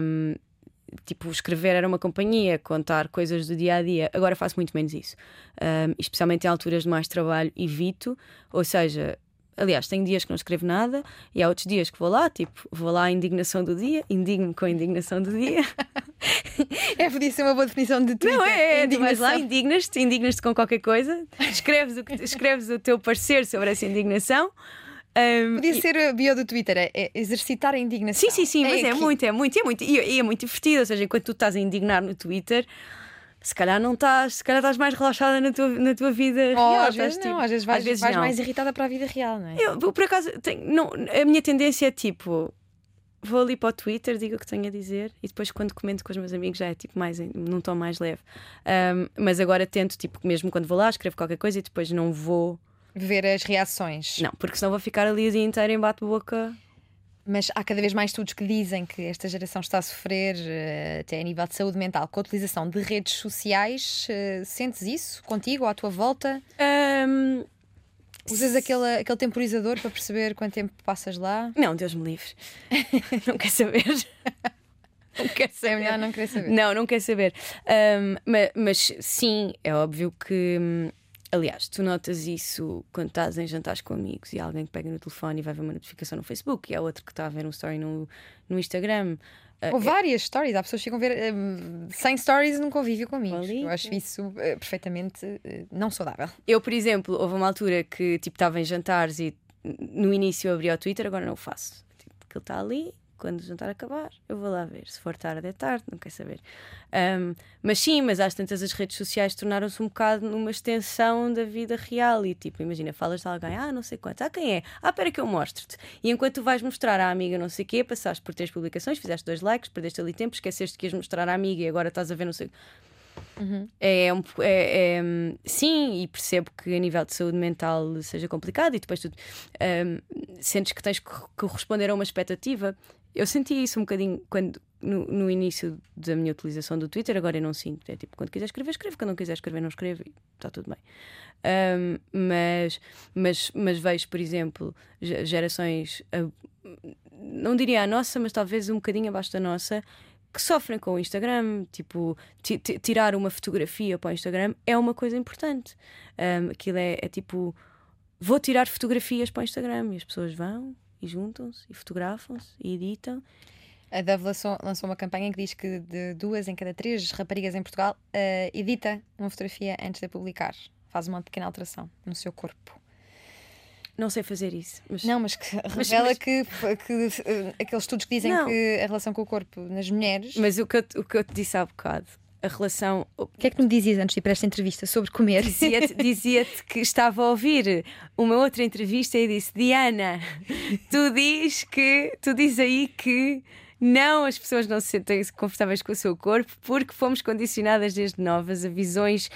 [0.00, 0.34] Um,
[1.04, 4.10] tipo, escrever era uma companhia, contar coisas do dia a dia.
[4.12, 5.16] Agora faço muito menos isso.
[5.60, 8.16] Um, especialmente em alturas de mais trabalho, evito.
[8.52, 9.18] Ou seja,
[9.56, 11.02] aliás, tenho dias que não escrevo nada
[11.34, 14.54] e há outros dias que vou lá, tipo, vou lá à indignação do dia, indigno-me
[14.54, 15.62] com a indignação do dia.
[16.96, 18.38] É, podia ser uma boa definição de Twitter.
[18.38, 19.44] Não, é, é tu vais lá, Indignação.
[19.44, 24.50] indignas-te, indignas-te com qualquer coisa, escreves o, que- escreves o teu parecer sobre essa indignação
[25.16, 28.20] Um, Podia e- ser a bio do Twitter, é, é exercitar a indignação.
[28.20, 29.00] Sim, sim, sim, mas é, aqui.
[29.00, 29.84] muito, é muito, é muito.
[29.84, 30.80] E, é muito divertido.
[30.80, 32.66] Ou seja, enquanto tu estás a indignar no Twitter,
[33.40, 36.54] se calhar não estás, se calhar estás mais relaxada na tua, na tua vida Ou
[36.72, 36.86] real.
[36.88, 38.22] às vezes não, tipo- às vezes vais, às vezes vais não.
[38.22, 39.56] mais irritada para a vida real, não é?
[39.58, 42.52] Eu, por acaso, tenho- não, a minha tendência é tipo.
[43.26, 46.04] Vou ali para o Twitter, digo o que tenho a dizer e depois, quando comento
[46.04, 48.20] com os meus amigos, já é tipo mais num tom mais leve.
[48.66, 52.12] Um, mas agora tento, tipo, mesmo quando vou lá, escrevo qualquer coisa e depois não
[52.12, 52.58] vou.
[52.94, 54.18] Ver as reações.
[54.20, 56.54] Não, porque senão vou ficar ali o dia inteiro em bate-boca.
[57.26, 60.98] Mas há cada vez mais estudos que dizem que esta geração está a sofrer, eh,
[61.00, 64.06] até a nível de saúde mental, com a utilização de redes sociais.
[64.10, 66.42] Eh, Sentes isso contigo à tua volta?
[67.08, 67.44] Um,
[68.30, 71.50] Usas aquele, aquele temporizador para perceber quanto tempo passas lá?
[71.56, 72.28] Não, Deus me livre.
[73.26, 73.84] não quer saber.
[75.18, 75.76] não quer É saber.
[75.76, 76.48] melhor não querer saber.
[76.50, 77.34] Não, não quer saber.
[77.66, 80.58] Um, ma- mas, sim, é óbvio que.
[81.34, 84.88] Aliás, tu notas isso quando estás em jantares com amigos e há alguém que pega
[84.88, 87.28] no telefone e vai ver uma notificação no Facebook e há outro que está a
[87.28, 88.08] ver um story no,
[88.48, 89.16] no Instagram.
[89.60, 90.54] Uh, Ou várias stories.
[90.54, 91.34] Há pessoas que ficam a ver
[91.90, 93.50] 100 stories num convívio com amigos.
[93.50, 96.28] Eu acho isso eh, perfeitamente eh, não saudável.
[96.46, 100.54] Eu, por exemplo, houve uma altura que tipo estava em jantares e no início eu
[100.54, 101.84] abri o Twitter, agora não o faço.
[101.98, 104.86] Tipo, aquilo está ali, quando o jantar acabar, eu vou lá ver.
[104.86, 106.40] Se for tarde, é tarde, não quer saber.
[106.92, 111.44] Um, mas sim, mas às tantas as redes sociais tornaram-se um bocado numa extensão da
[111.44, 112.24] vida real.
[112.26, 114.62] E tipo, imagina, falas de alguém, ah, não sei quanto, ah, quem é?
[114.82, 115.76] Ah, espera que eu mostro-te.
[116.02, 118.98] E enquanto tu vais mostrar à amiga não sei o quê, passaste por três publicações,
[118.98, 122.10] fizeste dois likes, perdeste ali tempo, esqueceste que ias mostrar à amiga e agora estás
[122.10, 122.50] a ver não sei
[123.80, 128.00] é, um, po- é, é, hum, sim, e percebo que a nível de saúde mental
[128.02, 129.98] seja complicado e depois tu hum,
[130.40, 132.76] sentes que tens que corresponder a uma expectativa.
[133.14, 137.36] Eu senti isso um bocadinho quando, no, no início da minha utilização do Twitter, agora
[137.36, 137.88] eu não sinto.
[137.90, 140.70] É tipo, quando quiser escrever, escreve, quando não quiser escrever, não escreve e está tudo
[140.70, 140.78] bem.
[141.46, 142.80] Hum, mas,
[143.14, 146.26] mas, mas vejo, por exemplo, ge- gerações, ah,
[147.12, 149.82] não diria a nossa, mas talvez um bocadinho abaixo da nossa,
[150.32, 154.76] que sofrem com o Instagram, tipo, ti- ti- tirar uma fotografia para o Instagram é
[154.76, 155.76] uma coisa importante.
[156.18, 157.54] Um, aquilo é, é tipo,
[158.18, 162.74] vou tirar fotografias para o Instagram e as pessoas vão e juntam-se e fotografam-se e
[162.74, 163.22] editam.
[163.90, 167.54] A Dove lançou, lançou uma campanha que diz que de duas em cada três raparigas
[167.54, 170.54] em Portugal eh, edita uma fotografia antes de a publicar.
[170.88, 172.80] Faz uma pequena alteração no seu corpo.
[173.96, 178.04] Não sei fazer isso, mas Não, mas que revela mas- que, que, eh, aqueles estudos
[178.06, 178.46] que dizem Não.
[178.46, 180.36] que a relação com o corpo nas mulheres.
[180.36, 182.06] mas o, que eu, o que eu te disse há bocado,
[182.44, 183.06] a relação.
[183.16, 185.42] O que é que me dizias antes de ir para esta entrevista sobre comer?
[185.42, 187.84] Dizia-te dizia-te que estava a ouvir
[188.16, 190.20] uma outra entrevista e disse: Diana,
[190.90, 193.42] tu diz que tu diz aí que
[193.86, 198.18] não, as pessoas não se sentem confortáveis com o seu corpo porque fomos condicionadas desde
[198.18, 199.30] novas a visões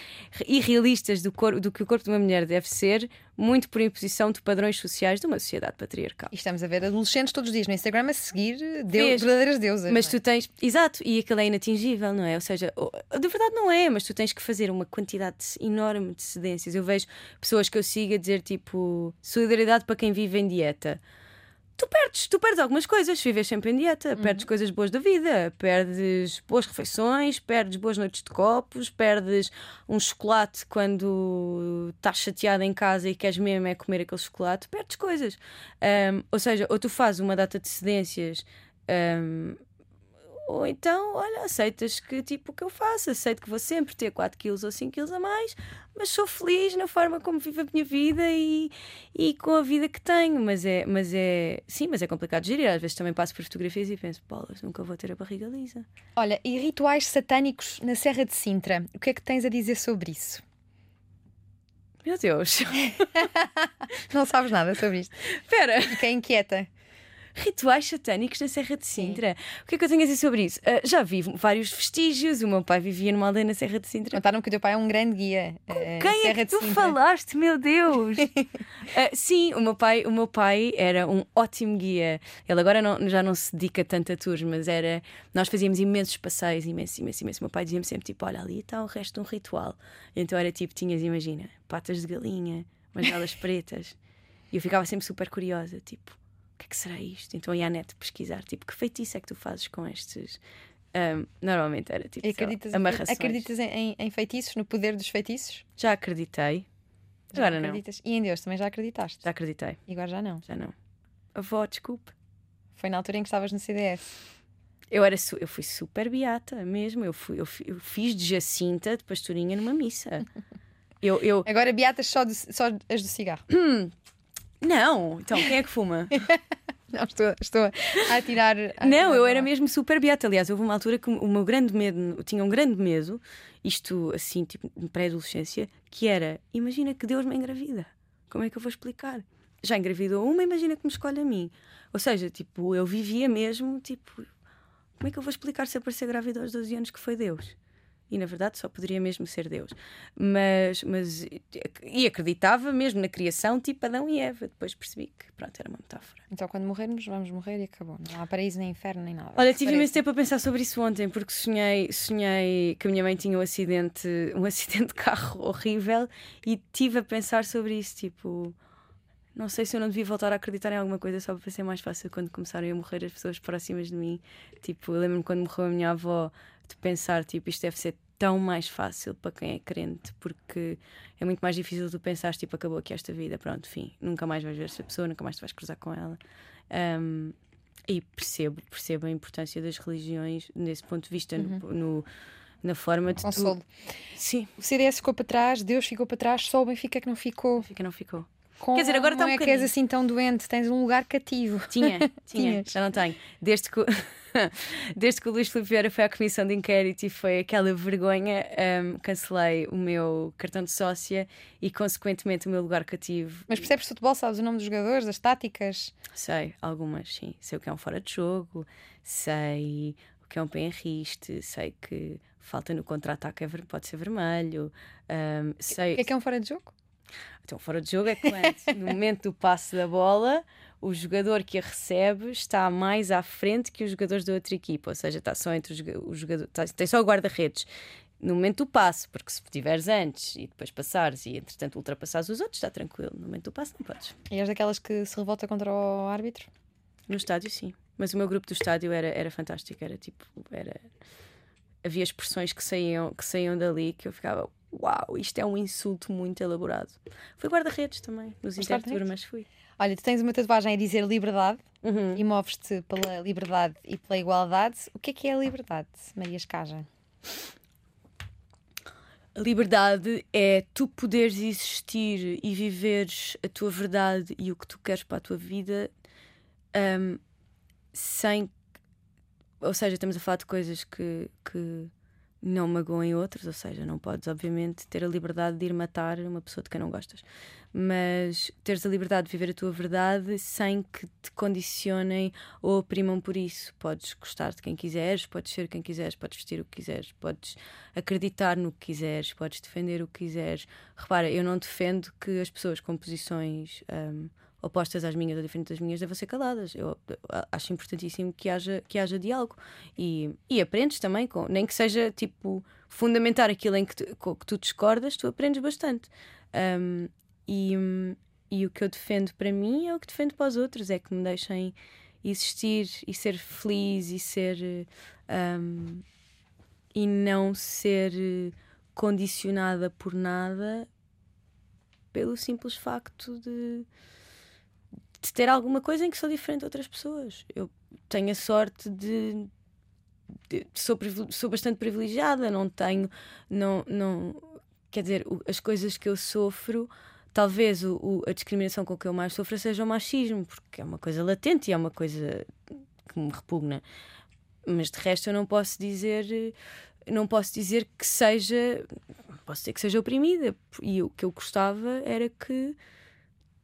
[0.46, 4.32] irrealistas do, corpo, do que o corpo de uma mulher deve ser, muito por imposição
[4.32, 6.30] de padrões sociais de uma sociedade patriarcal.
[6.32, 9.20] E estamos a ver adolescentes todos os dias no Instagram a seguir deu, Vês?
[9.20, 9.92] verdadeiras deusas.
[9.92, 10.10] Mas é?
[10.12, 12.34] tu tens, exato, e aquilo é inatingível, não é?
[12.34, 12.72] Ou seja,
[13.20, 16.74] de verdade não é, mas tu tens que fazer uma quantidade enorme de cedências.
[16.74, 17.04] Eu vejo
[17.38, 20.98] pessoas que eu sigo a dizer tipo solidariedade para quem vive em dieta.
[21.78, 25.54] Tu perdes, tu perdes algumas coisas, vives sempre em dieta, perdes coisas boas da vida,
[25.56, 29.48] perdes boas refeições, perdes boas noites de copos, perdes
[29.88, 34.96] um chocolate quando estás chateada em casa e queres mesmo é comer aquele chocolate, perdes
[34.96, 35.38] coisas.
[35.80, 38.44] Ahm, ou seja, ou tu fazes uma data de cedências
[38.88, 39.54] ahm,
[40.48, 44.10] ou então, olha, aceitas que tipo o que eu faço, aceito que vou sempre ter
[44.10, 45.54] 4 quilos ou 5 quilos a mais,
[45.94, 48.70] mas sou feliz na forma como vivo a minha vida e,
[49.14, 50.40] e com a vida que tenho.
[50.40, 52.70] Mas é, mas é, sim, mas é complicado de gerir.
[52.70, 55.84] Às vezes também passo por fotografias e penso, bolas, nunca vou ter a barriga lisa.
[56.16, 58.86] Olha, e rituais satânicos na Serra de Sintra?
[58.94, 60.42] O que é que tens a dizer sobre isso?
[62.06, 62.60] Meu Deus,
[64.14, 65.14] Não sabes nada sobre isto.
[65.42, 65.82] espera.
[65.82, 66.66] Fiquei inquieta.
[67.44, 69.36] Rituais satânicos na Serra de Sintra.
[69.62, 70.60] O que é que eu tenho a dizer sobre isso?
[70.66, 72.42] Ah, já vi vários vestígios.
[72.42, 74.16] O meu pai vivia numa aldeia na Serra de Sintra.
[74.16, 75.54] Contaram que o teu pai é um grande guia.
[75.68, 76.74] eh, Quem é Serra que de tu Sintra.
[76.74, 78.16] falaste, meu Deus?
[78.96, 82.20] Ah, sim, o meu, pai, o meu pai era um ótimo guia.
[82.48, 85.02] Ele agora não- já não se dedica tanto a tours, mas era.
[85.34, 87.40] Nós fazíamos imensos passeios, imenso, imenso, imenso.
[87.40, 89.76] O meu pai dizia-me sempre: tipo, olha, ali está o resto de um ritual.
[90.16, 92.64] Então era tipo: tinhas, imagina, patas de galinha,
[92.94, 93.94] umas velas pretas.
[94.50, 96.16] E eu ficava sempre super curiosa, tipo,
[96.58, 97.36] o que é que será isto?
[97.36, 100.40] Então ia à net pesquisar, tipo, que feitiço é que tu fazes com estes.
[100.92, 103.10] Ah, normalmente era tipo lá, acreditas, amarrações.
[103.10, 105.64] acreditas em, em- feitiços, no poder dos feitiços?
[105.76, 106.66] Já acreditei.
[107.32, 107.68] Já Agora não.
[107.68, 108.00] acreditas?
[108.04, 109.22] E em Deus também já acreditaste?
[109.22, 109.76] Já acreditei.
[109.86, 110.42] E agora já não.
[110.42, 110.72] Já não.
[111.34, 112.10] Avó, desculpe.
[112.74, 114.00] Foi na altura em que estavas no CDS.
[114.90, 117.04] Eu, era eu fui super beata mesmo.
[117.04, 120.24] Eu, fui, eu, eu fiz de Jacinta de pastorinha numa missa.
[121.00, 123.44] Eu, eu, Agora beatas só, do- só as do cigarro.
[124.60, 126.08] Não, então quem é que fuma?
[126.90, 127.70] Não, estou, estou
[128.10, 128.56] a tirar.
[128.78, 130.26] A não, tirar eu era mesmo super beata.
[130.26, 133.20] Aliás, houve uma altura que o meu grande medo, eu tinha um grande medo,
[133.62, 137.86] isto assim, tipo, pré-adolescência, que era: imagina que Deus me engravida.
[138.30, 139.22] Como é que eu vou explicar?
[139.62, 141.50] Já engravidou uma, imagina que me escolhe a mim.
[141.92, 144.24] Ou seja, tipo, eu vivia mesmo, tipo,
[144.96, 147.54] como é que eu vou explicar se aparecer grávida aos 12 anos que foi Deus?
[148.10, 149.70] E na verdade só poderia mesmo ser Deus.
[150.16, 151.26] Mas, mas
[151.82, 154.48] e acreditava mesmo na criação, tipo Adão e Eva.
[154.48, 156.22] Depois percebi que, pronto, era uma metáfora.
[156.30, 157.98] Então, quando morrermos, vamos morrer e acabou.
[158.10, 159.32] Não há paraíso, nem inferno, nem nada.
[159.36, 163.02] Olha, tive imenso tempo a pensar sobre isso ontem, porque sonhei, sonhei que a minha
[163.02, 166.08] mãe tinha um acidente, um acidente de carro horrível
[166.46, 168.54] e tive a pensar sobre isso, tipo,
[169.38, 171.62] não sei se eu não devia voltar a acreditar em alguma coisa só para ser
[171.62, 174.20] mais fácil quando começarem a morrer as pessoas próximas de mim.
[174.60, 176.32] Tipo, lembro-me quando morreu a minha avó
[176.68, 180.76] de pensar, tipo, isto deve ser tão mais fácil para quem é crente, porque
[181.20, 184.42] é muito mais difícil tu pensares, tipo, acabou aqui esta vida, pronto, fim, nunca mais
[184.42, 186.18] vais ver essa pessoa, nunca mais te vais cruzar com ela.
[187.00, 187.32] Um,
[187.86, 192.04] e percebo, percebo a importância das religiões nesse ponto de vista, no, no-
[192.62, 193.60] na forma de Consolo.
[193.60, 193.92] tu.
[194.16, 197.14] Sim, O CDS ficou para trás, Deus ficou para trás, só o Benfica que não
[197.16, 197.62] ficou.
[197.62, 198.26] fica, não ficou.
[198.58, 199.64] Como Quer dizer, agora está um é que és bocadinho.
[199.66, 201.64] assim tão doente, tens um lugar cativo.
[201.68, 203.14] Tinha, tinha, já não tenho.
[203.40, 203.80] Desde que,
[204.96, 208.46] desde que o Luís Filipe Vieira foi à comissão de inquérito e foi aquela vergonha,
[208.84, 211.28] um, cancelei o meu cartão de sócia
[211.60, 213.44] e, consequentemente, o meu lugar cativo.
[213.48, 215.94] Mas percebes futebol, sabes o nome dos jogadores, das táticas.
[216.14, 217.34] Sei, algumas, sim.
[217.40, 218.66] Sei o que é um fora de jogo,
[219.02, 219.94] sei
[220.24, 223.96] o que é um pé em riste, sei que falta no contra-ataque é pode ser
[223.96, 224.72] vermelho.
[225.08, 226.72] um, sei, O que é que é um fora de jogo?
[227.44, 230.44] Então, fora de jogo é quando, no momento do passe da bola,
[230.80, 234.90] o jogador que a recebe está mais à frente que os jogadores da outra equipa,
[234.90, 237.66] ou seja, está só entre os, joga- os jogadores, está- tem só o guarda-redes.
[238.20, 242.40] No momento do passe, porque se estiveres antes e depois passares e entretanto ultrapassares os
[242.40, 243.12] outros, está tranquilo.
[243.14, 244.14] No momento do passe, não podes.
[244.30, 246.48] E és daquelas que se revolta contra o árbitro?
[247.08, 247.72] No estádio, sim.
[247.96, 249.82] Mas o meu grupo do estádio era, era fantástico.
[249.84, 250.24] Era tipo.
[250.50, 250.80] Era...
[251.84, 254.48] Havia expressões que saíam, que saíam dali que eu ficava.
[254.72, 256.90] Uau, isto é um insulto muito elaborado.
[257.38, 259.46] Fui guarda-redes também, nos interturmas fui.
[259.78, 262.16] Olha, tu tens uma tatuagem a dizer liberdade Uhum.
[262.16, 264.76] e moves-te pela liberdade e pela igualdade.
[264.92, 265.86] O que é que é a liberdade,
[266.16, 266.84] Maria Escaja?
[269.34, 274.80] A liberdade é tu poderes existir e viveres a tua verdade e o que tu
[274.80, 275.88] queres para a tua vida
[277.00, 277.16] hum,
[277.92, 278.50] sem.
[279.60, 281.86] Ou seja, estamos a falar de coisas que, que
[282.40, 286.40] não magoem outros, ou seja, não podes, obviamente, ter a liberdade de ir matar uma
[286.40, 287.22] pessoa de quem não gostas,
[287.72, 292.32] mas teres a liberdade de viver a tua verdade sem que te condicionem
[292.62, 293.74] ou oprimam por isso.
[293.78, 297.56] Podes gostar de quem quiseres, podes ser quem quiseres, podes vestir o que quiseres, podes
[297.94, 300.66] acreditar no que quiseres, podes defender o que quiseres.
[300.96, 304.28] Repara, eu não defendo que as pessoas com posições hum,
[304.60, 306.74] opostas às minhas ou diferentes das minhas devam ser caladas.
[306.74, 306.96] Eu
[307.52, 309.56] acho importantíssimo que haja, que haja diálogo
[309.96, 314.34] e, e aprendes também, com, nem que seja tipo fundamentar aquilo em que tu, com
[314.34, 316.08] que tu discordas, tu aprendes bastante.
[316.80, 317.08] Hum,
[317.46, 317.74] e,
[318.50, 320.98] e o que eu defendo para mim é o que defendo para os outros, é
[320.98, 321.74] que me deixem
[322.24, 324.86] existir e ser feliz e ser
[325.60, 326.02] hum,
[326.94, 328.12] e não ser
[328.94, 330.88] condicionada por nada
[332.12, 333.86] pelo simples facto de,
[335.20, 337.44] de ter alguma coisa em que sou diferente de outras pessoas.
[337.54, 337.70] Eu
[338.08, 339.46] tenho a sorte de.
[340.48, 340.98] de- sou,
[341.30, 343.10] sou bastante privilegiada, não tenho.
[343.50, 344.40] Não, não,
[344.90, 346.88] quer dizer, as coisas que eu sofro.
[347.32, 350.84] Talvez o, o- a discriminação com que eu mais sofro seja o machismo, porque é
[350.84, 353.82] uma coisa latente e é uma coisa que me repugna.
[354.66, 356.54] Mas de resto eu não posso dizer
[357.06, 358.84] não posso dizer que seja
[359.46, 362.76] posso dizer que seja oprimida e o que eu gostava era que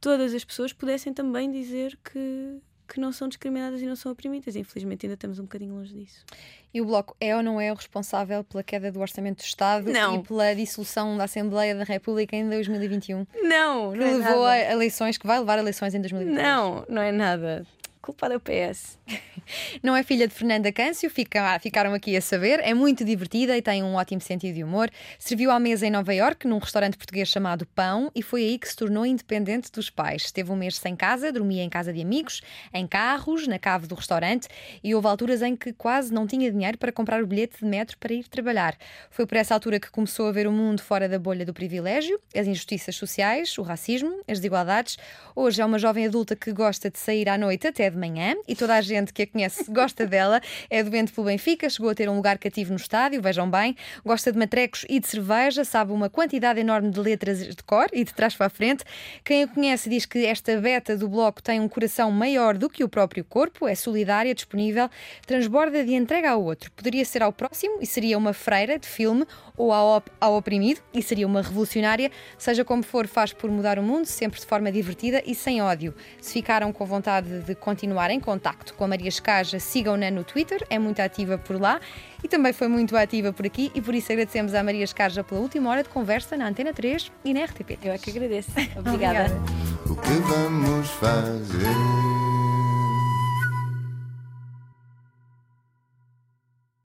[0.05, 4.55] todas as pessoas pudessem também dizer que que não são discriminadas e não são oprimidas.
[4.55, 6.23] Infelizmente ainda estamos um bocadinho longe disso.
[6.71, 9.91] E o Bloco é ou não é o responsável pela queda do Orçamento do Estado
[9.91, 10.17] Não.
[10.17, 13.25] e pela dissolução da Assembleia da República em 2021?
[13.41, 14.51] Não, Que não é levou nada.
[14.51, 16.47] a eleições, que vai levar a eleições em 2023.
[16.47, 17.65] Não, não é nada.
[18.05, 18.99] Culpa do PS.
[19.81, 22.59] Não é filha de Fernanda Câncio, fica- ficaram aqui a saber.
[22.59, 24.91] É muito divertida e tem um ótimo sentido de humor.
[25.17, 28.67] Serviu à mesa em Nova Iorque, num restaurante português chamado Pão, e foi aí que
[28.69, 30.25] se tornou independente dos pais.
[30.25, 32.41] Esteve um mês sem casa, dormia em casa de amigos,
[32.71, 34.47] em carros, na cave do restaurante,
[34.83, 37.97] e houve alturas em que quase não tinha dinheiro para comprar o bilhete de metro
[37.97, 38.77] para ir trabalhar.
[39.09, 42.21] Foi por essa altura que começou a ver o mundo fora da bolha do privilégio,
[42.35, 44.95] as injustiças sociais, o racismo, as desigualdades.
[45.35, 48.55] Hoje é uma jovem adulta que gosta de sair à noite até de manhã e
[48.55, 50.41] toda a gente que a conhece gosta dela.
[50.69, 53.75] É doente pelo Benfica, chegou a ter um lugar cativo no estádio, vejam bem.
[54.05, 58.03] Gosta de matrecos e de cerveja, sabe uma quantidade enorme de letras de cor e
[58.03, 58.83] de trás para a frente.
[59.23, 62.83] Quem a conhece diz que esta beta do bloco tem um coração maior do que
[62.83, 64.89] o próprio corpo, é solidária, disponível,
[65.25, 66.71] transborda de entrega ao outro.
[66.71, 69.25] Poderia ser ao próximo e seria uma freira de filme,
[69.57, 72.11] ou ao, op ao oprimido e seria uma revolucionária.
[72.37, 75.93] Seja como for, faz por mudar o mundo, sempre de forma divertida e sem ódio.
[76.21, 80.65] Se ficaram com vontade de continuar em contacto com a Maria Escaja, sigam-na no Twitter,
[80.69, 81.79] é muito ativa por lá
[82.23, 85.41] e também foi muito ativa por aqui e por isso agradecemos à Maria Escaja pela
[85.41, 87.77] última hora de conversa na Antena 3 e na RTP.
[87.83, 88.51] Eu é que agradeço.
[88.77, 89.31] Obrigada.
[89.85, 91.65] O que vamos fazer?